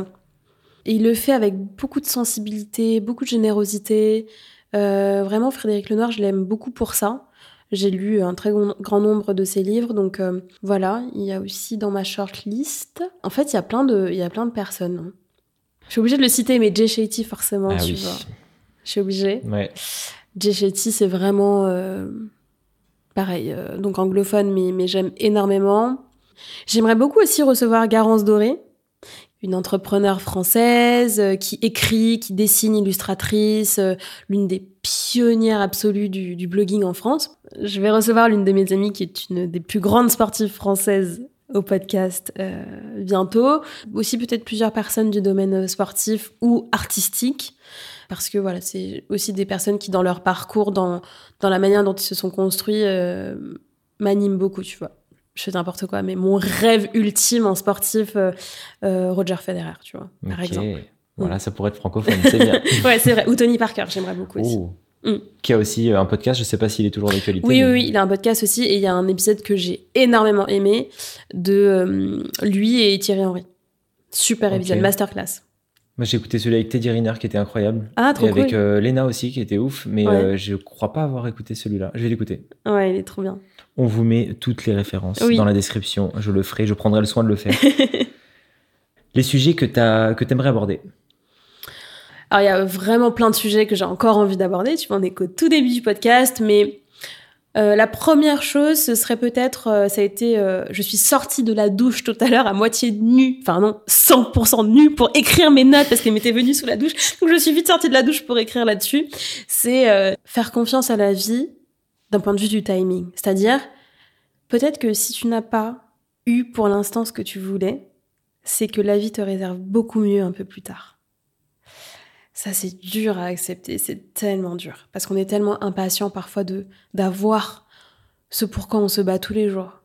Et 0.86 0.94
il 0.96 1.04
le 1.04 1.14
fait 1.14 1.32
avec 1.32 1.56
beaucoup 1.58 2.00
de 2.02 2.06
sensibilité, 2.06 3.00
beaucoup 3.00 3.24
de 3.24 3.30
générosité. 3.30 4.28
Euh, 4.76 5.24
vraiment, 5.24 5.52
Frédéric 5.52 5.90
Lenoir, 5.90 6.12
je 6.12 6.22
l'aime 6.22 6.44
beaucoup 6.44 6.72
pour 6.72 6.94
ça. 6.94 7.26
J'ai 7.72 7.90
lu 7.90 8.22
un 8.22 8.34
très 8.36 8.52
grand 8.82 9.00
nombre 9.00 9.34
de 9.34 9.44
ses 9.46 9.64
livres, 9.64 9.94
donc 9.94 10.20
euh, 10.20 10.42
voilà. 10.62 11.04
Il 11.16 11.24
y 11.24 11.32
a 11.32 11.40
aussi 11.42 11.78
dans 11.78 11.90
ma 11.90 12.04
shortlist. 12.04 13.04
En 13.24 13.30
fait, 13.30 13.52
il 13.52 13.56
y 13.56 13.58
a 13.58 13.64
plein 13.64 13.84
de, 13.84 14.10
il 14.12 14.16
y 14.18 14.22
a 14.22 14.30
plein 14.30 14.46
de 14.46 14.52
personnes. 14.52 14.98
hein. 15.08 15.12
Je 15.88 15.94
suis 15.94 16.00
obligée 16.00 16.18
de 16.18 16.22
le 16.22 16.28
citer, 16.30 16.60
mais 16.60 16.72
Jay 16.74 16.88
Shetty, 16.88 17.24
forcément, 17.24 17.70
Ah 17.72 17.78
tu 17.78 17.94
oui. 17.94 18.02
vois. 18.04 18.12
Je 18.84 18.90
suis 18.92 19.02
obligée. 19.02 19.42
Ouais. 19.46 19.72
Jay 20.38 20.52
Shetty, 20.54 20.92
c'est 20.92 21.08
vraiment 21.08 21.66
euh, 21.66 22.08
pareil, 23.16 23.52
euh, 23.52 23.78
donc 23.78 24.00
anglophone, 24.00 24.52
mais, 24.54 24.72
mais 24.72 24.88
j'aime 24.88 25.12
énormément. 25.18 25.98
J'aimerais 26.68 26.96
beaucoup 26.96 27.20
aussi 27.22 27.42
recevoir 27.44 27.88
Garance 27.88 28.24
Doré, 28.24 28.60
une 29.44 29.54
entrepreneure 29.54 30.22
française 30.22 31.20
euh, 31.20 31.36
qui 31.36 31.60
écrit, 31.62 32.20
qui 32.20 32.34
dessine, 32.34 32.76
illustratrice, 32.76 33.78
euh, 33.78 33.96
l'une 34.30 34.48
des 34.48 34.66
pionnières 34.82 35.62
absolues 35.62 36.10
du, 36.10 36.48
blogging 36.48 36.84
en 36.84 36.94
France. 36.94 37.38
Je 37.62 37.80
vais 37.82 37.92
recevoir 37.92 38.30
l'une 38.30 38.46
de 38.46 38.52
mes 38.54 38.72
amies 38.72 38.94
qui 38.94 39.04
est 39.04 39.30
une 39.30 39.46
des 39.52 39.60
plus 39.60 39.80
grandes 39.80 40.10
sportives 40.10 40.52
françaises 40.52 41.22
au 41.54 41.62
podcast 41.62 42.34
euh, 42.40 42.64
bientôt. 42.98 43.62
Aussi 43.94 44.18
peut-être 44.18 44.46
plusieurs 44.46 44.72
personnes 44.72 45.12
du 45.12 45.22
domaine 45.22 45.68
sportif 45.68 46.32
ou 46.42 46.70
artistique 46.72 47.56
parce 48.10 48.30
que 48.30 48.38
voilà, 48.38 48.62
c'est 48.62 49.06
aussi 49.10 49.34
des 49.34 49.46
personnes 49.46 49.80
qui, 49.80 49.90
dans 49.90 50.04
leur 50.04 50.22
parcours, 50.22 50.72
dans, 50.72 51.02
dans 51.40 51.50
la 51.50 51.58
manière 51.58 51.84
dont 51.84 51.94
ils 51.94 52.04
se 52.04 52.14
sont 52.14 52.30
construits, 52.30 52.84
m'animent 54.00 54.38
beaucoup, 54.38 54.62
tu 54.62 54.78
vois. 54.78 54.92
Je 55.36 55.44
fais 55.44 55.52
n'importe 55.52 55.88
quoi, 55.88 56.02
mais 56.04 56.16
mon 56.16 56.36
rêve 56.36 56.90
ultime 56.94 57.46
en 57.48 57.56
sportif, 57.56 58.16
euh, 58.16 58.32
euh, 58.84 59.12
Roger 59.12 59.36
Federer, 59.38 59.74
tu 59.84 59.98
vois, 59.98 60.10
par 60.28 60.42
exemple. 60.42 60.82
Voilà, 61.18 61.40
ça 61.40 61.52
pourrait 61.52 61.70
être 61.70 61.78
francophone, 61.78 62.16
c'est 62.24 62.38
bien. 62.40 62.62
Ouais, 62.86 63.00
c'est 63.00 63.14
vrai. 63.14 63.28
Ou 63.28 63.36
Tony 63.36 63.58
Parker, 63.58 63.86
j'aimerais 63.88 64.16
beaucoup 64.16 64.40
aussi. 64.40 64.58
Oh. 64.60 64.74
Mm. 65.04 65.18
Qui 65.42 65.54
a 65.54 65.58
aussi 65.58 65.92
euh, 65.92 66.00
un 66.00 66.06
podcast, 66.06 66.40
je 66.40 66.44
sais 66.46 66.58
pas 66.58 66.70
s'il 66.70 66.86
est 66.86 66.92
toujours 66.92 67.10
d'actualité. 67.10 67.46
Oui, 67.48 67.56
oui, 67.56 67.64
mais- 67.64 67.72
oui, 67.74 67.86
il 67.90 67.98
a 67.98 68.02
un 68.02 68.08
podcast 68.08 68.42
aussi, 68.44 68.64
et 68.64 68.76
il 68.76 68.80
y 68.82 68.88
a 68.88 68.94
un 68.94 69.08
épisode 69.08 69.42
que 69.42 69.56
j'ai 69.56 69.86
énormément 69.96 70.48
aimé 70.48 70.90
de 71.34 71.54
euh, 71.54 72.24
lui 72.44 72.82
et 72.84 72.98
Thierry 73.00 73.26
Henry. 73.26 73.46
Super 74.12 74.54
épisode, 74.54 74.80
masterclass. 74.80 75.42
Moi, 75.98 76.06
j'ai 76.06 76.18
écouté 76.18 76.40
celui 76.40 76.56
avec 76.56 76.70
Teddy 76.70 76.90
Riner 76.90 77.14
qui 77.20 77.28
était 77.28 77.38
incroyable. 77.38 77.92
Ah, 77.98 78.14
trop 78.16 78.26
et 78.26 78.30
avec 78.30 78.46
cool. 78.48 78.56
euh, 78.56 78.82
Lena 78.82 79.06
aussi 79.06 79.32
qui 79.32 79.40
était 79.40 79.60
ouf, 79.60 79.86
mais 79.86 80.08
Ouais. 80.08 80.16
euh, 80.16 80.38
je 80.38 80.56
crois 80.56 80.92
pas 80.92 81.04
avoir 81.04 81.28
écouté 81.28 81.54
celui-là. 81.54 81.92
Je 81.94 82.02
vais 82.02 82.10
l'écouter. 82.10 82.48
Ouais, 82.66 82.90
il 82.92 82.96
est 82.98 83.04
trop 83.04 83.22
bien. 83.22 83.38
On 83.78 83.86
vous 83.86 84.04
met 84.04 84.34
toutes 84.40 84.66
les 84.66 84.74
références 84.74 85.22
Oui. 85.22 85.38
dans 85.38 85.46
la 85.46 85.54
description. 85.54 86.12
Je 86.18 86.32
le 86.32 86.42
ferai, 86.42 86.66
je 86.66 86.74
prendrai 86.74 87.00
le 87.00 87.06
soin 87.06 87.24
de 87.24 87.28
le 87.30 87.36
faire. 87.36 87.54
les 89.14 89.24
sujets 89.24 89.54
que 89.54 89.66
tu 89.66 89.74
que 89.74 90.32
aimerais 90.34 90.50
aborder? 90.50 90.82
Alors, 92.32 92.42
il 92.42 92.46
y 92.46 92.48
a 92.50 92.66
vraiment 92.66 93.12
plein 93.12 93.30
de 93.30 93.36
sujets 93.36 93.68
que 93.68 93.76
j'ai 93.76 93.86
encore 93.86 94.18
envie 94.18 94.38
d'aborder. 94.38 94.76
Tu 94.76 94.88
vois, 94.88 94.98
on 94.98 95.04
est 95.04 95.12
qu'au 95.12 95.28
tout 95.28 95.50
début 95.50 95.70
du 95.70 95.84
podcast, 95.84 96.42
mais 96.44 96.80
euh, 97.56 97.76
la 97.76 97.86
première 97.86 98.42
chose, 98.42 98.80
ce 98.80 98.96
serait 98.96 99.18
peut-être, 99.18 99.68
euh, 99.68 99.88
ça 99.88 100.02
a 100.02 100.04
été, 100.04 100.40
euh, 100.40 100.66
je 100.72 100.82
suis 100.82 100.98
sortie 100.98 101.44
de 101.44 101.54
la 101.54 101.70
douche 101.70 102.04
tout 102.04 102.18
à 102.20 102.28
l'heure 102.28 102.48
à 102.48 102.54
moitié 102.54 102.92
nue, 102.92 103.38
enfin 103.42 103.60
non, 103.60 103.80
100% 103.88 104.68
nue 104.68 104.96
pour 104.96 105.12
écrire 105.14 105.52
mes 105.52 105.64
notes 105.64 105.88
parce 105.88 106.02
qu'elles 106.02 106.14
m'étaient 106.14 106.32
venues 106.32 106.56
sous 106.56 106.66
la 106.66 106.78
douche. 106.78 106.94
Donc 107.22 107.30
je 107.30 107.38
suis 107.38 107.54
vite 107.54 107.68
sortie 107.68 107.90
de 107.90 107.94
la 107.94 108.02
douche 108.02 108.26
pour 108.26 108.40
écrire 108.40 108.66
là-dessus. 108.66 109.08
C'est 109.48 109.90
euh, 109.92 110.16
faire 110.26 110.52
confiance 110.52 110.90
à 110.90 110.98
la 110.98 111.14
vie 111.14 111.50
d'un 112.10 112.20
point 112.20 112.34
de 112.34 112.42
vue 112.42 112.48
du 112.48 112.64
timing. 112.64 113.12
C'est-à-dire, 113.14 113.60
peut-être 114.48 114.80
que 114.80 114.94
si 114.94 115.14
tu 115.14 115.28
n'as 115.28 115.44
pas 115.44 115.84
eu 116.26 116.46
pour 116.46 116.68
l'instant 116.68 117.06
ce 117.06 117.12
que 117.12 117.22
tu 117.22 117.38
voulais, 117.38 117.88
c'est 118.44 118.68
que 118.68 118.82
la 118.82 118.98
vie 118.98 119.12
te 119.12 119.22
réserve 119.22 119.58
beaucoup 119.58 120.00
mieux 120.00 120.24
un 120.24 120.32
peu 120.32 120.44
plus 120.44 120.64
tard. 120.64 120.93
Ça, 122.34 122.52
c'est 122.52 122.80
dur 122.80 123.18
à 123.20 123.26
accepter, 123.26 123.78
c'est 123.78 124.14
tellement 124.14 124.56
dur. 124.56 124.88
Parce 124.92 125.06
qu'on 125.06 125.16
est 125.16 125.30
tellement 125.30 125.64
impatient 125.64 126.10
parfois 126.10 126.44
de 126.44 126.66
d'avoir 126.94 127.68
ce 128.30 128.46
pourquoi 128.46 128.80
on 128.80 128.88
se 128.88 129.02
bat 129.02 129.20
tous 129.20 129.34
les 129.34 129.50
jours. 129.50 129.82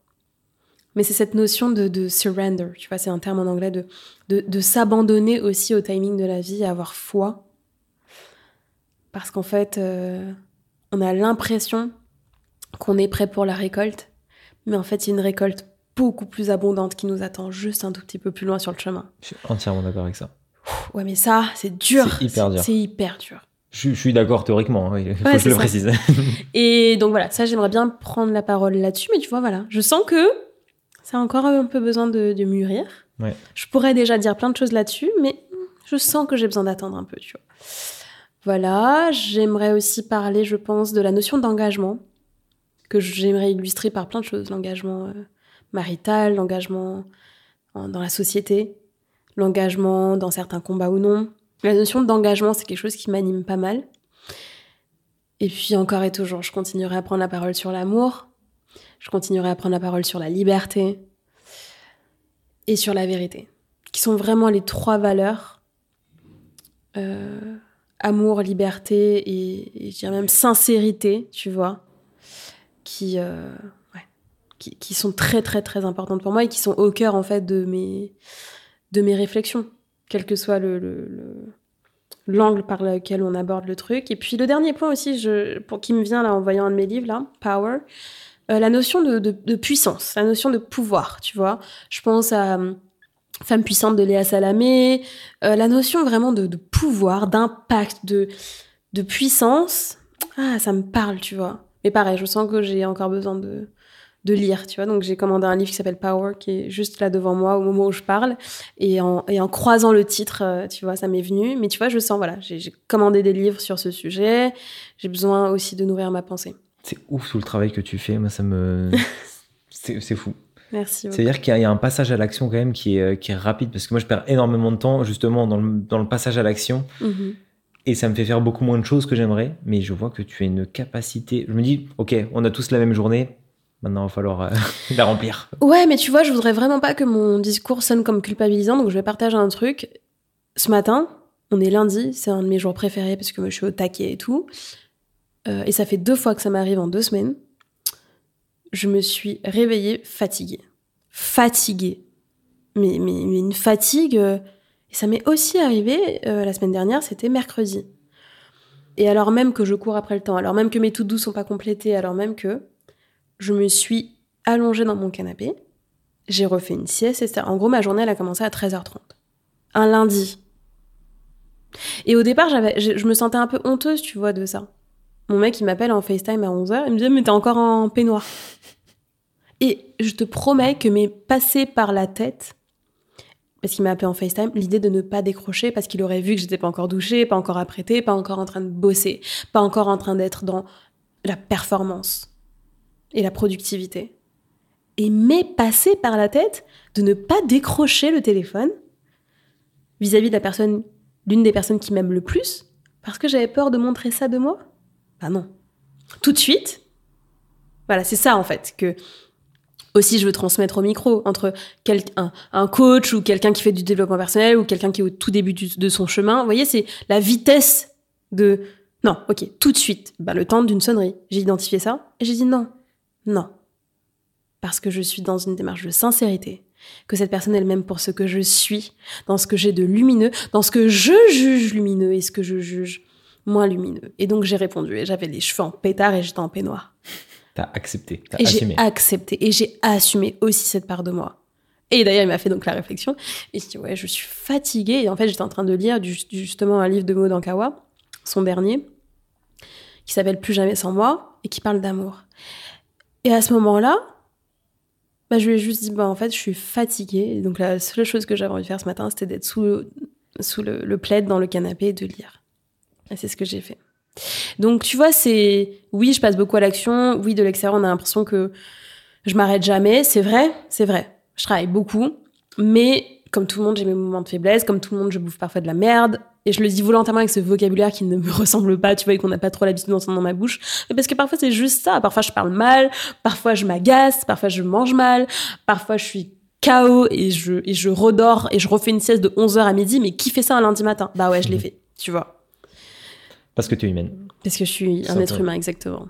Mais 0.95 1.03
c'est 1.03 1.13
cette 1.13 1.35
notion 1.35 1.71
de, 1.71 1.87
de 1.87 2.09
surrender, 2.09 2.71
tu 2.77 2.89
vois, 2.89 2.99
c'est 2.99 3.11
un 3.11 3.19
terme 3.19 3.39
en 3.39 3.47
anglais, 3.51 3.71
de, 3.71 3.87
de, 4.29 4.41
de 4.41 4.61
s'abandonner 4.61 5.41
aussi 5.41 5.75
au 5.75 5.81
timing 5.81 6.17
de 6.17 6.25
la 6.25 6.41
vie, 6.41 6.65
avoir 6.65 6.95
foi. 6.95 7.47
Parce 9.13 9.31
qu'en 9.31 9.43
fait, 9.43 9.79
euh, 9.79 10.33
on 10.91 11.01
a 11.01 11.13
l'impression 11.13 11.91
qu'on 12.79 12.99
est 12.99 13.09
prêt 13.09 13.31
pour 13.31 13.45
la 13.45 13.55
récolte, 13.55 14.11
mais 14.67 14.77
en 14.77 14.83
fait, 14.83 15.07
il 15.07 15.11
y 15.11 15.13
a 15.13 15.17
une 15.17 15.23
récolte 15.23 15.67
beaucoup 15.95 16.27
plus 16.27 16.51
abondante 16.51 16.95
qui 16.95 17.07
nous 17.07 17.23
attend 17.23 17.51
juste 17.51 17.85
un 17.85 17.93
tout 17.93 18.01
petit 18.01 18.19
peu 18.19 18.31
plus 18.31 18.47
loin 18.47 18.59
sur 18.59 18.73
le 18.73 18.79
chemin. 18.79 19.11
Je 19.21 19.29
suis 19.29 19.37
entièrement 19.49 19.83
d'accord 19.83 20.05
avec 20.05 20.17
ça. 20.17 20.31
Ouais, 20.95 21.05
mais 21.05 21.15
ça, 21.15 21.45
c'est 21.55 21.77
dur. 21.79 22.07
C'est 22.19 22.25
hyper 22.25 22.51
dur. 22.51 22.63
C'est 22.63 22.75
hyper 22.75 23.19
dur. 23.19 23.41
Je, 23.71 23.91
je 23.91 23.95
suis 24.01 24.13
d'accord 24.13 24.45
théoriquement, 24.45 24.93
hein, 24.93 24.99
il 25.01 25.15
faut 25.15 25.25
Ouais, 25.27 25.33
que 25.33 25.39
je 25.39 25.45
le 25.49 25.55
ça. 25.55 25.59
précise. 25.59 25.91
Et 26.55 26.97
donc 26.97 27.11
voilà, 27.11 27.31
ça, 27.31 27.45
j'aimerais 27.45 27.69
bien 27.69 27.89
prendre 27.89 28.33
la 28.33 28.43
parole 28.43 28.75
là-dessus, 28.75 29.11
mais 29.13 29.19
tu 29.21 29.29
vois, 29.29 29.41
voilà, 29.41 29.67
je 29.69 29.81
sens 29.81 30.03
que 30.07 30.27
ça 31.03 31.19
a 31.19 31.21
encore 31.21 31.45
un 31.45 31.67
peu 31.67 31.79
besoin 31.81 32.07
de, 32.07 32.33
de 32.33 32.45
mûrir. 32.45 32.85
Ouais. 33.21 33.35
Je 33.55 33.67
pourrais 33.67 33.93
déjà 33.95 34.17
dire 34.17 34.37
plein 34.37 34.49
de 34.51 34.57
choses 34.57 34.73
là-dessus, 34.73 35.11
mais 35.21 35.39
je 35.87 35.97
sens 35.97 36.27
que 36.27 36.37
j'ai 36.37 36.47
besoin 36.47 36.65
d'attendre 36.65 36.97
un 36.97 37.05
peu, 37.05 37.17
tu 37.19 37.33
vois. 37.33 37.43
Voilà, 38.45 39.11
j'aimerais 39.13 39.73
aussi 39.73 40.07
parler, 40.07 40.45
je 40.45 40.57
pense, 40.57 40.93
de 40.93 41.01
la 41.01 41.13
notion 41.13 41.39
d'engagement, 41.39 41.99
que 42.89 43.01
j'aimerais 43.01 43.53
illustrer 43.53 43.91
par 43.91 44.09
plein 44.09 44.21
de 44.21 44.25
choses. 44.25 44.49
L'engagement 44.49 45.09
euh, 45.09 45.13
marital, 45.73 46.35
l'engagement 46.37 47.05
en- 47.75 47.89
dans 47.89 48.01
la 48.01 48.09
société, 48.09 48.77
l'engagement 49.39 50.17
dans 50.17 50.31
certains 50.31 50.61
combats 50.61 50.91
ou 50.91 50.99
non. 50.99 51.31
La 51.63 51.75
notion 51.75 52.03
d'engagement, 52.03 52.53
c'est 52.53 52.65
quelque 52.65 52.79
chose 52.79 52.97
qui 52.97 53.11
m'anime 53.11 53.45
pas 53.45 53.57
mal. 53.57 53.85
Et 55.41 55.49
puis 55.49 55.77
encore 55.77 56.03
et 56.03 56.13
toujours, 56.13 56.43
je 56.43 56.53
continuerai 56.53 56.97
à 56.97 57.03
prendre 57.03 57.21
la 57.21 57.29
parole 57.29 57.55
sur 57.55 57.71
l'amour, 57.71 58.29
je 58.99 59.09
continuerai 59.09 59.49
à 59.49 59.55
prendre 59.55 59.73
la 59.73 59.81
parole 59.81 60.05
sur 60.05 60.19
la 60.19 60.29
liberté 60.29 60.99
et 62.67 62.75
sur 62.75 62.93
la 62.93 63.07
vérité, 63.07 63.49
qui 63.93 64.01
sont 64.01 64.17
vraiment 64.17 64.49
les 64.49 64.63
trois 64.63 64.99
valeurs. 64.99 65.63
euh, 66.97 67.57
amour, 68.01 68.43
liberté 68.43 69.23
et, 69.29 69.91
je 69.91 69.99
dirais 69.99 70.13
même 70.13 70.29
sincérité, 70.29 71.29
tu 71.33 71.51
vois, 71.51 71.85
qui, 72.85 73.19
euh, 73.19 73.55
qui, 74.59 74.77
qui 74.77 74.95
sont 74.95 75.13
très 75.13 75.43
très 75.43 75.63
très 75.63 75.85
importantes 75.85 76.23
pour 76.23 76.33
moi 76.33 76.45
et 76.45 76.49
qui 76.49 76.59
sont 76.59 76.73
au 76.73 76.91
cœur 76.91 77.15
en 77.15 77.23
fait 77.23 77.45
de 77.45 77.65
mes, 77.65 78.15
de 78.93 79.01
mes 79.03 79.15
réflexions, 79.15 79.67
quel 80.09 80.25
que 80.25 80.37
soit 80.37 80.59
le, 80.59 80.79
le- 80.79 81.07
le- 81.07 81.53
l'angle 82.27 82.63
par 82.65 82.83
lequel 82.83 83.23
on 83.23 83.35
aborde 83.35 83.67
le 83.67 83.75
truc. 83.75 84.11
Et 84.11 84.17
puis 84.17 84.37
le 84.37 84.47
dernier 84.47 84.73
point 84.73 84.93
aussi, 84.93 85.27
pour 85.67 85.81
qui 85.81 85.93
me 85.95 86.03
vient 86.03 86.23
là 86.23 86.35
en 86.35 86.41
voyant 86.41 86.67
un 86.67 86.71
de 86.71 86.77
mes 86.77 86.87
livres 86.87 87.07
là, 87.07 87.27
Power, 87.41 87.79
euh, 88.51 88.59
la 88.59 88.71
notion 88.71 89.03
de, 89.03 89.55
puissance, 89.57 90.15
la 90.15 90.25
notion 90.25 90.51
de 90.51 90.59
pouvoir, 90.59 91.21
tu 91.21 91.37
vois. 91.37 91.59
Je 91.91 92.01
pense 92.01 92.33
à 92.33 92.59
euh, 92.59 92.75
Femme 93.45 93.63
puissante 93.63 93.97
de 93.97 94.03
Léa 94.03 94.25
Salamé, 94.25 95.05
euh, 95.45 95.55
la 95.55 95.69
notion 95.69 96.05
vraiment 96.05 96.33
de, 96.33 96.57
pouvoir, 96.57 97.29
d'impact, 97.29 98.05
de 98.05 99.03
puissance. 99.03 99.99
Ah, 100.37 100.59
ça 100.59 100.73
me 100.73 100.83
parle, 100.83 101.21
tu 101.21 101.35
vois. 101.35 101.65
Mais 101.85 101.91
pareil, 101.91 102.19
je 102.19 102.25
sens 102.27 102.51
que 102.51 102.63
j'ai 102.63 102.85
encore 102.85 103.11
besoin 103.11 103.37
de, 103.37 103.69
de 104.25 104.35
lire, 104.35 104.67
tu 104.67 104.77
vois. 104.77 104.87
Donc 104.87 105.03
j'ai 105.03 105.17
commandé 105.17 105.47
un 105.47 105.57
livre 105.57 105.71
qui 105.71 105.77
s'appelle 105.77 105.99
Power, 105.99 106.35
qui 106.39 106.51
est 106.51 106.71
juste 106.71 107.01
là 107.01 107.09
devant 107.11 107.35
moi 107.35 107.57
au 107.57 107.63
moment 107.63 107.87
où 107.87 107.93
je 107.93 108.03
parle. 108.03 108.37
Et 108.77 109.01
en, 109.01 109.25
et 109.29 109.41
en 109.41 109.49
croisant 109.49 109.93
le 109.93 110.05
titre, 110.05 110.43
euh, 110.45 110.67
tu 110.67 110.85
vois, 110.85 110.97
ça 110.97 111.09
m'est 111.09 111.23
venu. 111.23 111.57
Mais 111.57 111.69
tu 111.69 111.79
vois, 111.79 111.89
je 111.89 111.99
sens, 111.99 112.19
voilà, 112.19 112.37
j'ai 112.41 112.73
commandé 112.89 113.23
des 113.23 113.33
livres 113.33 113.61
sur 113.61 113.79
ce 113.79 113.91
sujet. 113.91 114.53
J'ai 114.99 115.09
besoin 115.09 115.51
aussi 115.51 115.77
de 115.77 115.85
nourrir 115.85 116.11
ma 116.11 116.23
pensée. 116.23 116.55
C'est 116.83 116.99
ouf 117.09 117.31
tout 117.31 117.39
le 117.39 117.45
travail 117.45 117.71
que 117.73 117.81
tu 117.81 117.97
fais. 117.99 118.19
Moi, 118.19 118.29
ça 118.29 118.43
me. 118.43 118.91
C'est 119.71 120.17
fou. 120.17 120.35
Merci. 120.73 121.09
C'est-à-dire 121.11 121.41
qu'il 121.41 121.51
y 121.51 121.55
a- 121.55 121.59
il 121.59 121.63
y 121.63 121.65
a 121.65 121.71
un 121.71 121.77
passage 121.77 122.13
à 122.13 122.17
l'action 122.17 122.47
quand 122.49 122.57
même 122.57 122.73
qui 122.73 122.97
est, 122.99 123.01
euh, 123.01 123.15
qui 123.15 123.33
est 123.33 123.37
rapide 123.37 123.71
parce 123.71 123.87
que 123.87 123.95
moi, 123.95 124.01
je 124.01 124.07
perds 124.07 124.25
énormément 124.27 124.71
de 124.71 124.77
temps 124.77 125.03
justement 125.05 125.47
dans 125.47 125.57
le, 125.57 125.81
dans 125.81 125.99
le 125.99 126.09
passage 126.09 126.37
à 126.37 126.43
l'action 126.43 126.85
Mhm. 127.01 127.35
et 127.87 127.95
ça 127.95 128.09
me 128.09 128.15
fait 128.15 128.25
faire 128.27 128.41
beaucoup 128.43 128.65
moins 128.65 128.79
de 128.79 128.85
choses 128.85 129.07
que 129.07 129.15
j'aimerais. 129.17 129.57
Mais 129.65 129.81
je 129.81 129.93
vois 129.95 130.11
que 130.11 130.21
tu 130.23 130.43
as 130.43 130.47
une 130.47 130.67
capacité. 130.67 131.47
Je 131.49 131.53
me 131.55 131.63
dis, 131.63 131.89
ok, 131.97 132.15
on 132.33 132.45
a 132.45 132.51
tous 132.51 132.71
la 132.71 132.79
même 132.79 132.93
journée. 132.93 133.37
Maintenant, 133.83 134.03
il 134.05 134.09
va 134.09 134.13
falloir 134.15 134.41
euh, 134.43 134.51
la 134.97 135.05
remplir. 135.05 135.51
Ouais, 135.61 135.87
mais 135.87 135.97
tu 135.97 136.11
vois, 136.11 136.23
je 136.23 136.33
voudrais 136.33 136.53
vraiment 136.53 136.81
pas 136.81 136.95
que 136.95 137.05
mon 137.05 137.39
discours 137.39 137.83
sonne 137.83 138.03
comme 138.05 138.23
culpabilisant, 138.23 138.77
donc 138.77 138.89
je 138.91 138.95
vais 138.95 139.03
partager 139.03 139.37
un 139.37 139.49
truc. 139.49 139.89
Ce 140.57 140.71
matin, 140.71 141.09
on 141.51 141.61
est 141.61 141.71
lundi, 141.71 142.13
c'est 142.13 142.31
un 142.31 142.43
de 142.43 142.49
mes 142.49 142.59
jours 142.59 142.75
préférés 142.75 143.17
parce 143.17 143.31
que 143.33 143.49
je 143.49 143.55
suis 143.55 143.67
au 143.67 143.71
taquet 143.71 144.13
et 144.13 144.17
tout. 144.17 144.47
Euh, 145.47 145.63
et 145.65 145.73
ça 145.73 145.87
fait 145.87 145.97
deux 145.97 146.17
fois 146.17 146.35
que 146.35 146.43
ça 146.43 146.51
m'arrive 146.51 146.79
en 146.81 146.89
deux 146.89 147.03
semaines. 147.03 147.37
Je 148.73 148.89
me 148.89 149.01
suis 149.01 149.41
réveillée 149.45 150.01
fatiguée. 150.05 150.61
Fatiguée. 151.09 152.05
Mais, 152.77 152.99
mais, 152.99 153.25
mais 153.27 153.39
une 153.39 153.53
fatigue. 153.55 154.17
euh, 154.19 154.39
Et 154.91 154.95
ça 154.95 155.07
m'est 155.07 155.27
aussi 155.29 155.59
arrivé 155.59 156.21
la 156.25 156.53
semaine 156.53 156.73
dernière, 156.73 157.03
c'était 157.03 157.29
mercredi. 157.29 157.87
Et 158.97 159.09
alors 159.09 159.31
même 159.31 159.53
que 159.53 159.65
je 159.65 159.75
cours 159.77 159.95
après 159.97 160.17
le 160.17 160.21
temps, 160.21 160.37
alors 160.37 160.55
même 160.55 160.71
que 160.71 160.79
mes 160.81 160.91
to-do 160.91 161.19
sont 161.19 161.33
pas 161.33 161.45
complétés, 161.45 161.95
alors 161.95 162.15
même 162.15 162.35
que 162.35 162.63
je 163.39 163.53
me 163.53 163.69
suis 163.69 164.17
allongée 164.45 164.85
dans 164.85 164.97
mon 164.97 165.11
canapé, 165.11 165.53
j'ai 166.29 166.47
refait 166.47 166.75
une 166.75 166.87
sieste, 166.87 167.23
etc. 167.23 167.43
En 167.47 167.57
gros, 167.57 167.69
ma 167.69 167.81
journée, 167.81 168.03
elle 168.03 168.09
a 168.09 168.15
commencé 168.15 168.45
à 168.45 168.49
13h30. 168.49 168.97
Un 169.75 169.87
lundi. 169.87 170.39
Et 172.07 172.17
au 172.17 172.23
départ, 172.23 172.49
je 172.49 173.07
me 173.07 173.15
sentais 173.15 173.37
un 173.37 173.47
peu 173.47 173.61
honteuse, 173.65 174.03
tu 174.03 174.19
vois, 174.19 174.33
de 174.33 174.47
ça. 174.47 174.69
Mon 175.29 175.39
mec, 175.39 175.61
il 175.61 175.65
m'appelle 175.65 175.93
en 175.93 176.01
FaceTime 176.01 176.43
à 176.43 176.49
11h, 176.49 176.85
il 176.87 176.95
me 176.95 176.99
dit, 176.99 177.09
mais 177.11 177.23
t'es 177.23 177.31
encore 177.31 177.59
en 177.59 177.89
peignoir. 177.89 178.25
Et 179.61 179.95
je 180.01 180.13
te 180.13 180.25
promets 180.25 180.77
que 180.77 180.89
m'est 180.89 181.09
passé 181.09 181.67
par 181.67 181.93
la 181.93 182.07
tête, 182.07 182.55
parce 183.61 183.75
qu'il 183.75 183.83
m'a 183.83 183.91
appelé 183.91 184.07
en 184.07 184.15
FaceTime, 184.15 184.53
l'idée 184.55 184.79
de 184.79 184.89
ne 184.89 185.01
pas 185.01 185.21
décrocher 185.21 185.73
parce 185.73 185.87
qu'il 185.89 186.03
aurait 186.03 186.21
vu 186.21 186.37
que 186.37 186.41
j'étais 186.41 186.59
pas 186.59 186.69
encore 186.69 186.89
douchée, 186.89 187.27
pas 187.27 187.37
encore 187.37 187.59
apprêtée, 187.59 188.03
pas 188.03 188.15
encore 188.15 188.39
en 188.39 188.45
train 188.45 188.61
de 188.61 188.69
bosser, 188.69 189.21
pas 189.53 189.61
encore 189.61 189.89
en 189.89 189.99
train 189.99 190.15
d'être 190.15 190.45
dans 190.45 190.65
la 191.25 191.37
performance 191.37 192.38
et 193.13 193.23
la 193.23 193.31
productivité. 193.31 194.15
Et 194.97 195.11
m'est 195.11 195.55
passé 195.57 195.97
par 195.97 196.17
la 196.17 196.29
tête 196.29 196.65
de 196.95 197.03
ne 197.03 197.15
pas 197.15 197.41
décrocher 197.47 198.11
le 198.11 198.21
téléphone 198.21 198.71
vis-à-vis 200.01 200.29
de 200.29 200.35
la 200.35 200.41
personne, 200.41 200.83
l'une 201.27 201.43
des 201.43 201.53
personnes 201.53 201.79
qui 201.79 201.93
m'aime 201.93 202.13
le 202.13 202.21
plus, 202.21 202.67
parce 203.03 203.19
que 203.19 203.29
j'avais 203.29 203.49
peur 203.49 203.71
de 203.71 203.79
montrer 203.79 204.11
ça 204.11 204.29
de 204.29 204.39
moi? 204.39 204.59
Bah 205.21 205.29
non. 205.29 205.49
Tout 206.23 206.33
de 206.33 206.39
suite, 206.39 206.83
voilà, 207.87 208.05
c'est 208.05 208.17
ça 208.17 208.37
en 208.37 208.45
fait 208.45 208.75
que 208.77 208.95
aussi 209.95 210.19
je 210.19 210.27
veux 210.27 210.33
transmettre 210.33 210.79
au 210.79 210.83
micro 210.83 211.23
entre 211.25 211.53
un, 212.17 212.33
un 212.53 212.67
coach 212.69 213.13
ou 213.13 213.23
quelqu'un 213.23 213.53
qui 213.53 213.63
fait 213.63 213.73
du 213.73 213.83
développement 213.83 214.17
personnel 214.19 214.57
ou 214.57 214.65
quelqu'un 214.65 214.93
qui 214.93 215.01
est 215.01 215.05
au 215.05 215.11
tout 215.11 215.31
début 215.31 215.55
de 215.55 215.89
son 215.89 216.07
chemin. 216.07 216.41
Vous 216.41 216.45
voyez, 216.45 216.65
c'est 216.65 216.87
la 217.09 217.21
vitesse 217.21 217.91
de 218.33 218.61
non, 219.05 219.17
ok, 219.29 219.59
tout 219.61 219.73
de 219.73 219.77
suite, 219.77 220.13
bah, 220.19 220.35
le 220.35 220.45
temps 220.45 220.65
d'une 220.65 220.81
sonnerie. 220.81 221.15
J'ai 221.31 221.41
identifié 221.41 221.79
ça 221.79 222.13
et 222.21 222.25
j'ai 222.25 222.35
dit 222.35 222.45
non, 222.45 222.69
non. 223.29 223.49
Parce 224.61 224.81
que 224.81 224.91
je 224.91 225.01
suis 225.01 225.23
dans 225.23 225.39
une 225.39 225.55
démarche 225.55 225.85
de 225.85 225.91
sincérité, 225.91 226.65
que 227.07 227.15
cette 227.15 227.31
personne 227.31 227.55
elle-même 227.55 227.85
pour 227.85 228.01
ce 228.01 228.11
que 228.11 228.27
je 228.27 228.41
suis, 228.41 228.93
dans 229.29 229.39
ce 229.39 229.47
que 229.47 229.57
j'ai 229.57 229.73
de 229.73 229.85
lumineux, 229.85 230.33
dans 230.53 230.63
ce 230.63 230.73
que 230.73 230.89
je 230.89 231.13
juge 231.31 231.75
lumineux 231.75 232.13
et 232.15 232.21
ce 232.21 232.33
que 232.33 232.43
je 232.43 232.59
juge 232.59 233.03
moins 233.47 233.67
lumineux. 233.69 234.13
Et 234.19 234.27
donc 234.27 234.43
j'ai 234.45 234.57
répondu 234.57 234.97
et 234.97 235.07
j'avais 235.07 235.27
les 235.27 235.41
cheveux 235.41 235.63
en 235.63 235.71
pétard 235.71 236.15
et 236.15 236.23
j'étais 236.25 236.41
en 236.41 236.49
peignoir. 236.49 236.95
T'as 237.55 237.71
accepté, 237.75 238.23
t'as 238.29 238.39
Et 238.41 238.47
j'ai 238.47 238.57
assumé. 238.57 238.75
accepté 238.77 239.47
et 239.47 239.53
j'ai 239.53 239.79
assumé 239.83 240.37
aussi 240.41 240.65
cette 240.65 240.87
part 240.87 241.03
de 241.05 241.11
moi. 241.13 241.37
Et 241.91 242.05
d'ailleurs, 242.05 242.25
il 242.25 242.29
m'a 242.29 242.37
fait 242.39 242.51
donc 242.51 242.67
la 242.67 242.73
réflexion. 242.75 243.17
Et 243.55 243.61
je 243.61 243.67
dis, 243.67 243.79
ouais, 243.79 243.97
je 243.97 244.07
suis 244.07 244.27
fatiguée. 244.29 245.05
Et 245.05 245.09
en 245.09 245.17
fait, 245.17 245.27
j'étais 245.27 245.41
en 245.41 245.49
train 245.49 245.65
de 245.65 245.73
lire 245.73 245.99
justement 246.03 246.81
un 246.81 246.89
livre 246.89 247.07
de 247.07 247.15
Maud 247.15 247.33
Ankawa, 247.33 247.87
son 248.25 248.43
dernier, 248.43 248.87
qui 250.05 250.13
s'appelle 250.13 250.39
Plus 250.39 250.53
jamais 250.53 250.75
sans 250.75 250.93
moi, 250.93 251.39
et 251.45 251.49
qui 251.49 251.63
parle 251.63 251.81
d'amour. 251.81 252.25
Et 253.25 253.33
à 253.33 253.43
ce 253.43 253.53
moment-là, 253.55 253.99
bah, 255.31 255.39
je 255.39 255.49
lui 255.49 255.57
ai 255.57 255.59
juste 255.59 255.83
dit, 255.83 255.91
bah, 255.91 256.07
en 256.07 256.15
fait, 256.15 256.31
je 256.31 256.37
suis 256.39 256.55
fatiguée. 256.55 257.37
Et 257.37 257.41
donc, 257.43 257.59
la 257.59 257.79
seule 257.79 258.05
chose 258.05 258.27
que 258.27 258.37
j'avais 258.37 258.53
envie 258.53 258.63
de 258.63 258.69
faire 258.69 258.81
ce 258.81 258.87
matin, 258.87 259.11
c'était 259.11 259.27
d'être 259.27 259.45
sous, 259.45 259.63
le, 259.63 259.91
sous 260.41 260.63
le, 260.63 260.97
plaid 260.97 261.27
dans 261.27 261.39
le 261.39 261.47
canapé 261.47 261.89
et 261.89 261.93
de 261.93 262.07
lire. 262.07 262.43
Et 263.11 263.17
c'est 263.17 263.29
ce 263.29 263.37
que 263.37 263.45
j'ai 263.45 263.61
fait. 263.61 263.79
Donc, 264.59 264.83
tu 264.83 264.97
vois, 264.97 265.13
c'est. 265.13 265.83
Oui, 265.93 266.13
je 266.13 266.21
passe 266.21 266.37
beaucoup 266.37 266.57
à 266.57 266.61
l'action. 266.61 267.21
Oui, 267.23 267.35
de 267.35 267.43
l'extérieur, 267.43 267.79
on 267.81 267.85
a 267.85 267.89
l'impression 267.89 268.25
que 268.25 268.53
je 269.27 269.35
m'arrête 269.35 269.63
jamais. 269.63 270.03
C'est 270.03 270.23
vrai, 270.23 270.51
c'est 270.69 270.85
vrai. 270.85 271.17
Je 271.37 271.45
travaille 271.45 271.67
beaucoup. 271.67 272.17
Mais, 272.57 273.18
comme 273.31 273.47
tout 273.47 273.61
le 273.61 273.67
monde, 273.67 273.77
j'ai 273.77 273.85
mes 273.85 273.95
moments 273.95 274.23
de 274.23 274.29
faiblesse. 274.29 274.65
Comme 274.65 274.81
tout 274.81 274.95
le 274.95 275.01
monde, 275.01 275.13
je 275.13 275.19
bouffe 275.19 275.39
parfois 275.39 275.61
de 275.61 275.67
la 275.67 275.75
merde. 275.75 276.19
Et 276.47 276.53
je 276.53 276.63
le 276.63 276.69
dis 276.69 276.83
volontairement 276.83 277.19
avec 277.19 277.31
ce 277.31 277.41
vocabulaire 277.41 277.91
qui 277.91 278.05
ne 278.05 278.17
me 278.17 278.31
ressemble 278.33 278.81
pas, 278.81 278.97
tu 278.97 279.05
vois, 279.05 279.15
et 279.15 279.19
qu'on 279.19 279.29
n'a 279.29 279.39
pas 279.39 279.51
trop 279.51 279.65
l'habitude 279.65 279.91
d'entendre 279.91 280.17
dans 280.17 280.23
ma 280.23 280.33
bouche. 280.33 280.87
Mais 280.89 280.97
parce 280.97 281.07
que 281.07 281.15
parfois 281.15 281.37
c'est 281.39 281.51
juste 281.51 281.83
ça. 281.83 282.01
Parfois 282.01 282.23
je 282.23 282.33
parle 282.33 282.51
mal, 282.51 282.91
parfois 283.23 283.55
je 283.55 283.67
m'agace, 283.67 284.25
parfois 284.25 284.49
je 284.49 284.63
mange 284.63 284.95
mal, 284.95 285.27
parfois 285.67 285.97
je 285.97 286.05
suis 286.05 286.33
KO 286.63 287.07
et 287.11 287.31
je, 287.31 287.61
et 287.65 287.75
je 287.75 287.89
redors 287.89 288.49
et 288.51 288.59
je 288.59 288.69
refais 288.69 288.91
une 288.91 289.01
sieste 289.01 289.23
de 289.23 289.29
11h 289.29 289.59
à 289.59 289.73
midi. 289.73 290.01
Mais 290.01 290.13
qui 290.13 290.31
fait 290.31 290.43
ça 290.43 290.57
un 290.57 290.61
lundi 290.61 290.83
matin? 290.83 291.11
Bah 291.15 291.31
ouais, 291.31 291.43
je 291.43 291.49
l'ai 291.49 291.57
mhm. 291.57 291.63
fait, 291.63 291.79
tu 291.97 292.11
vois. 292.11 292.43
Parce 293.55 293.69
que 293.69 293.75
tu 293.75 293.87
es 293.87 293.91
humaine. 293.91 294.29
Parce 294.43 294.57
que 294.57 294.65
je 294.65 294.73
suis 294.73 295.05
un 295.11 295.19
être 295.21 295.41
humain, 295.41 295.53
exactement. 295.53 296.09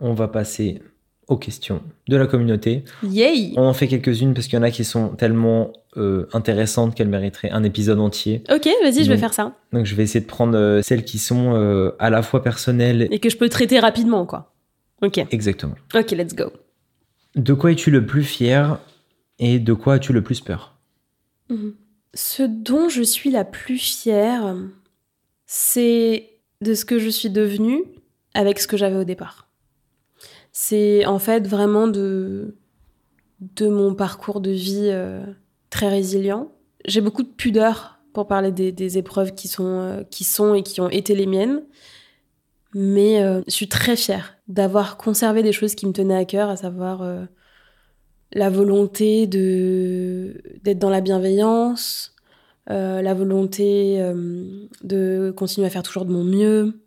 On 0.00 0.12
va 0.12 0.28
passer 0.28 0.82
aux 1.28 1.36
questions 1.36 1.82
de 2.08 2.16
la 2.16 2.26
communauté. 2.26 2.84
Yay 3.02 3.54
On 3.56 3.62
en 3.62 3.72
fait 3.72 3.88
quelques-unes 3.88 4.34
parce 4.34 4.46
qu'il 4.46 4.58
y 4.58 4.60
en 4.60 4.62
a 4.62 4.70
qui 4.70 4.84
sont 4.84 5.08
tellement 5.08 5.72
euh, 5.96 6.26
intéressantes 6.32 6.94
qu'elles 6.94 7.08
mériteraient 7.08 7.50
un 7.50 7.62
épisode 7.62 8.00
entier. 8.00 8.42
Ok, 8.50 8.68
vas-y, 8.82 9.04
je 9.04 9.10
vais 9.10 9.16
faire 9.16 9.32
ça. 9.32 9.54
Donc 9.72 9.86
je 9.86 9.94
vais 9.94 10.02
essayer 10.02 10.20
de 10.20 10.26
prendre 10.26 10.56
euh, 10.56 10.82
celles 10.82 11.04
qui 11.04 11.18
sont 11.18 11.54
euh, 11.54 11.92
à 11.98 12.10
la 12.10 12.22
fois 12.22 12.42
personnelles. 12.42 13.08
Et 13.10 13.18
que 13.18 13.30
je 13.30 13.36
peux 13.36 13.48
traiter 13.48 13.78
rapidement, 13.78 14.26
quoi. 14.26 14.52
Ok. 15.02 15.18
Exactement. 15.30 15.74
Ok, 15.94 16.10
let's 16.12 16.34
go. 16.34 16.52
De 17.36 17.52
quoi 17.52 17.72
es-tu 17.72 17.90
le 17.90 18.06
plus 18.06 18.24
fier 18.24 18.78
et 19.38 19.58
de 19.58 19.72
quoi 19.72 19.94
as-tu 19.94 20.12
le 20.12 20.22
plus 20.22 20.40
peur? 20.40 20.76
Mhm. 21.50 21.74
Ce 22.14 22.42
dont 22.44 22.88
je 22.88 23.02
suis 23.02 23.30
la 23.30 23.44
plus 23.44 23.78
fière, 23.78 24.54
c'est 25.46 26.30
de 26.60 26.74
ce 26.74 26.84
que 26.84 26.98
je 27.00 27.08
suis 27.08 27.30
devenue 27.30 27.82
avec 28.34 28.60
ce 28.60 28.68
que 28.68 28.76
j'avais 28.76 28.96
au 28.96 29.04
départ 29.04 29.48
c'est 30.54 31.04
en 31.04 31.18
fait 31.18 31.46
vraiment 31.48 31.88
de, 31.88 32.56
de 33.40 33.68
mon 33.68 33.94
parcours 33.94 34.40
de 34.40 34.52
vie 34.52 34.88
euh, 34.92 35.26
très 35.68 35.88
résilient. 35.88 36.52
J'ai 36.86 37.00
beaucoup 37.00 37.24
de 37.24 37.28
pudeur 37.28 37.98
pour 38.12 38.28
parler 38.28 38.52
des, 38.52 38.96
épreuves 38.96 39.34
qui 39.34 39.48
sont, 39.48 39.66
euh, 39.66 40.04
qui 40.04 40.22
sont 40.22 40.54
et 40.54 40.62
qui 40.62 40.80
ont 40.80 40.88
été 40.88 41.16
les 41.16 41.26
miennes. 41.26 41.64
Mais 42.72 43.20
euh, 43.20 43.42
je 43.48 43.52
suis 43.52 43.68
très 43.68 43.96
fière 43.96 44.36
d'avoir 44.46 44.96
conservé 44.96 45.42
des 45.42 45.50
choses 45.50 45.74
qui 45.74 45.86
me 45.86 45.92
tenaient 45.92 46.16
à 46.16 46.24
cœur, 46.24 46.48
à 46.48 46.56
savoir 46.56 47.04
la 48.32 48.50
volonté 48.50 49.26
de 49.26 50.40
d'être 50.62 50.78
dans 50.78 50.90
la 50.90 51.00
bienveillance, 51.00 52.14
la 52.66 53.14
volonté 53.14 53.98
de 54.82 55.32
continuer 55.36 55.66
à 55.66 55.70
faire 55.70 55.82
toujours 55.82 56.04
de 56.04 56.12
mon 56.12 56.24
mieux. 56.24 56.80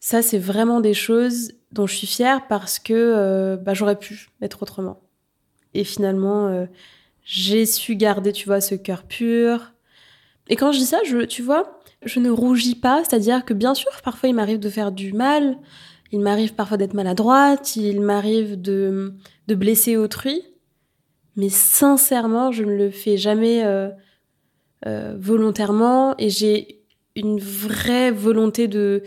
Ça, 0.00 0.22
c'est 0.22 0.38
vraiment 0.38 0.80
des 0.80 0.94
choses 0.94 1.52
dont 1.76 1.86
je 1.86 1.94
suis 1.94 2.06
fière 2.06 2.48
parce 2.48 2.78
que 2.78 2.92
euh, 2.94 3.56
bah, 3.56 3.74
j'aurais 3.74 3.98
pu 3.98 4.28
être 4.40 4.62
autrement. 4.62 5.00
Et 5.74 5.84
finalement, 5.84 6.48
euh, 6.48 6.66
j'ai 7.22 7.66
su 7.66 7.96
garder, 7.96 8.32
tu 8.32 8.46
vois, 8.46 8.60
ce 8.60 8.74
cœur 8.74 9.02
pur. 9.04 9.72
Et 10.48 10.56
quand 10.56 10.72
je 10.72 10.78
dis 10.78 10.86
ça, 10.86 10.98
je, 11.04 11.18
tu 11.18 11.42
vois, 11.42 11.80
je 12.02 12.18
ne 12.18 12.30
rougis 12.30 12.76
pas, 12.76 13.04
c'est-à-dire 13.04 13.44
que 13.44 13.52
bien 13.52 13.74
sûr, 13.74 13.90
parfois 14.02 14.28
il 14.28 14.34
m'arrive 14.34 14.58
de 14.58 14.70
faire 14.70 14.90
du 14.90 15.12
mal, 15.12 15.58
il 16.12 16.20
m'arrive 16.20 16.54
parfois 16.54 16.76
d'être 16.76 16.94
maladroite, 16.94 17.76
il 17.76 18.00
m'arrive 18.00 18.60
de, 18.60 19.14
de 19.48 19.54
blesser 19.54 19.96
autrui, 19.96 20.42
mais 21.36 21.50
sincèrement, 21.50 22.52
je 22.52 22.64
ne 22.64 22.74
le 22.74 22.90
fais 22.90 23.16
jamais 23.16 23.64
euh, 23.64 25.16
volontairement. 25.18 26.14
Et 26.18 26.30
j'ai 26.30 26.82
une 27.16 27.38
vraie 27.38 28.10
volonté 28.12 28.68
de, 28.68 29.02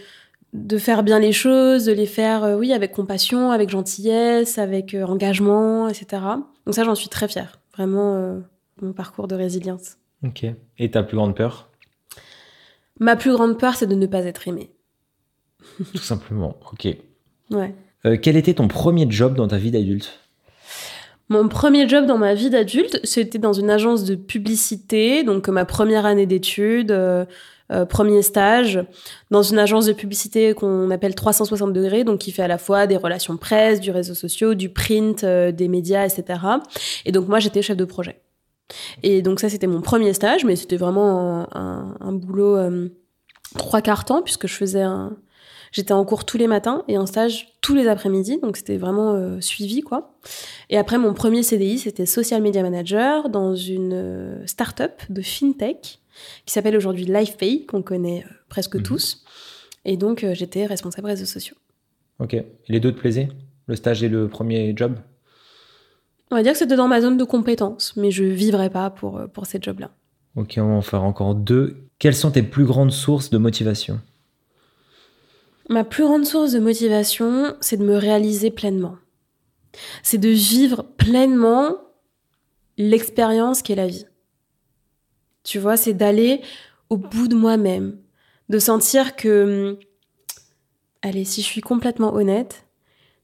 de 0.54 0.78
faire 0.78 1.04
bien 1.04 1.20
les 1.20 1.32
choses, 1.32 1.86
de 1.86 1.92
les 1.92 2.06
faire, 2.06 2.44
euh, 2.44 2.56
oui, 2.56 2.74
avec 2.74 2.92
compassion, 2.92 3.52
avec 3.52 3.70
gentillesse, 3.70 4.58
avec 4.58 4.94
euh, 4.94 5.06
engagement, 5.06 5.88
etc. 5.88 6.24
Donc 6.66 6.76
ça, 6.76 6.84
j'en 6.84 6.96
suis 6.96 7.10
très 7.10 7.28
fière. 7.28 7.60
Vraiment, 7.76 8.16
euh, 8.16 8.40
mon 8.82 8.94
parcours 8.94 9.28
de 9.28 9.36
résilience. 9.36 9.98
Ok. 10.26 10.46
Et 10.80 10.92
ta 10.92 11.04
plus 11.04 11.18
grande 11.18 11.36
peur? 11.36 11.70
Ma 13.00 13.16
plus 13.16 13.32
grande 13.32 13.58
peur, 13.60 13.76
c'est 13.76 13.88
de 13.88 13.96
ne 13.96 14.08
pas 14.08 14.26
être 14.26 14.48
aimée. 14.48 14.72
Tout 15.78 15.98
simplement. 15.98 16.58
Ok. 16.72 16.88
Ouais. 17.52 17.74
quel 18.22 18.38
était 18.38 18.54
ton 18.54 18.68
premier 18.68 19.10
job 19.10 19.36
dans 19.36 19.48
ta 19.48 19.58
vie 19.58 19.72
d'adulte? 19.72 20.20
Mon 21.30 21.48
premier 21.48 21.88
job 21.88 22.06
dans 22.06 22.18
ma 22.18 22.34
vie 22.34 22.50
d'adulte, 22.50 23.00
c'était 23.04 23.40
dans 23.40 23.54
une 23.54 23.70
agence 23.70 24.04
de 24.04 24.16
publicité, 24.16 25.24
donc 25.24 25.48
ma 25.48 25.66
première 25.66 26.06
année 26.06 26.26
d'études. 26.26 26.92
Euh, 27.72 27.86
premier 27.86 28.24
stage 28.24 28.84
dans 29.30 29.44
une 29.44 29.60
agence 29.60 29.86
de 29.86 29.94
publicité 29.94 30.56
qu'on 30.56 30.90
appelle 30.90 31.14
360 31.14 31.72
degrés, 31.72 32.04
donc 32.04 32.20
qui 32.20 32.32
fait 32.32 32.42
à 32.42 32.48
la 32.48 32.58
fois 32.58 32.88
des 32.88 32.98
relations 32.98 33.38
presse, 33.38 33.80
du 33.80 33.92
réseau 33.92 34.16
social, 34.16 34.56
du 34.56 34.70
print, 34.70 35.24
euh, 35.24 35.52
des 35.52 35.68
médias, 35.68 36.04
etc. 36.04 36.40
Et 37.06 37.12
donc 37.12 37.28
moi 37.28 37.40
j'étais 37.40 37.62
chef 37.62 37.78
de 37.78 37.86
projet. 37.86 38.22
Et 39.04 39.22
donc 39.22 39.40
ça 39.40 39.50
c'était 39.50 39.68
mon 39.68 39.82
premier 39.82 40.14
stage, 40.14 40.46
mais 40.46 40.56
c'était 40.56 40.78
vraiment 40.78 41.48
un, 41.56 42.12
boulot 42.12 42.58
euh, 42.58 42.90
trois 43.58 43.82
quarts 43.82 44.06
temps 44.06 44.24
puisque 44.24 44.48
je 44.48 44.56
faisais 44.56 44.82
un, 44.82 45.16
J'étais 45.72 45.92
en 45.92 46.04
cours 46.04 46.26
tous 46.26 46.40
les 46.40 46.48
matins 46.48 46.84
et 46.88 46.98
en 46.98 47.06
stage 47.06 47.60
tous 47.62 47.76
les 47.76 47.88
après-midi, 47.88 48.40
donc 48.42 48.58
c'était 48.58 48.78
vraiment 48.78 49.40
suivi 49.40 49.82
quoi. 49.82 50.18
Et 50.72 50.80
après 50.80 50.98
mon 50.98 51.14
premier 51.14 51.44
CDI, 51.44 51.78
c'était 51.78 52.08
social 52.08 52.42
media 52.42 52.64
manager 52.64 53.30
dans 53.30 53.54
une 53.54 54.42
start-up 54.48 55.04
de 55.10 55.22
fintech 55.22 55.99
qui 56.46 56.54
s'appelle 56.54 56.76
aujourd'hui 56.76 57.06
LifePay, 57.06 57.66
qu'on 57.66 57.82
connaît 57.82 58.24
euh, 58.26 58.34
presque 58.50 58.76
mhm. 58.76 58.84
tous. 58.84 59.24
Et 59.86 59.98
donc, 59.98 60.24
euh, 60.24 60.34
j'étais 60.34 60.66
responsable 60.66 61.08
réseaux 61.08 61.26
sociaux. 61.26 61.56
Ok. 62.20 62.34
Et 62.34 62.46
les 62.68 62.80
deux 62.80 62.92
te 62.92 63.00
plaisaient? 63.00 63.30
Le 63.68 63.76
stage 63.76 64.04
et 64.04 64.10
le 64.10 64.28
premier 64.28 64.74
job? 64.76 64.98
On 66.32 66.36
va 66.36 66.44
dire 66.44 66.52
que 66.52 66.58
c'était 66.58 66.76
dans 66.76 66.88
ma 66.88 67.02
zone 67.02 67.18
de 67.18 67.24
compétences, 67.24 67.96
mais 67.96 68.12
je 68.12 68.24
ne 68.24 68.30
vivrais 68.30 68.70
pas 68.70 68.90
pour, 68.90 69.18
euh, 69.18 69.28
pour 69.28 69.46
ces 69.46 69.60
jobs-là. 69.62 69.92
Ok, 70.36 70.56
on 70.58 70.68
va 70.68 70.74
en 70.74 70.82
faire 70.82 71.04
encore 71.04 71.36
deux. 71.36 71.78
Quelles 71.98 72.16
sont 72.16 72.32
tes 72.32 72.44
plus 72.44 72.66
grandes 72.66 72.92
sources 72.92 73.30
de 73.30 73.38
motivation? 73.38 74.00
Ma 75.70 75.84
plus 75.84 76.04
grande 76.04 76.26
source 76.26 76.52
de 76.52 76.60
motivation, 76.60 77.56
c'est 77.62 77.78
de 77.78 77.86
me 77.86 77.96
réaliser 77.96 78.52
pleinement. 78.52 78.96
C'est 80.02 80.18
de 80.18 80.30
vivre 80.30 80.84
pleinement 80.98 81.76
l'expérience 82.78 83.62
qu'est 83.62 83.76
la 83.76 83.88
vie. 83.88 84.06
Tu 85.50 85.58
vois, 85.58 85.78
c'est 85.78 85.96
d'aller 85.96 86.42
au 86.92 86.98
bout 86.98 87.28
de 87.28 87.34
moi-même, 87.34 87.98
de 88.50 88.60
sentir 88.60 89.16
que, 89.16 89.72
hum, 89.72 89.78
allez, 91.02 91.26
si 91.26 91.42
je 91.42 91.48
suis 91.48 91.62
complètement 91.62 92.14
honnête, 92.14 92.68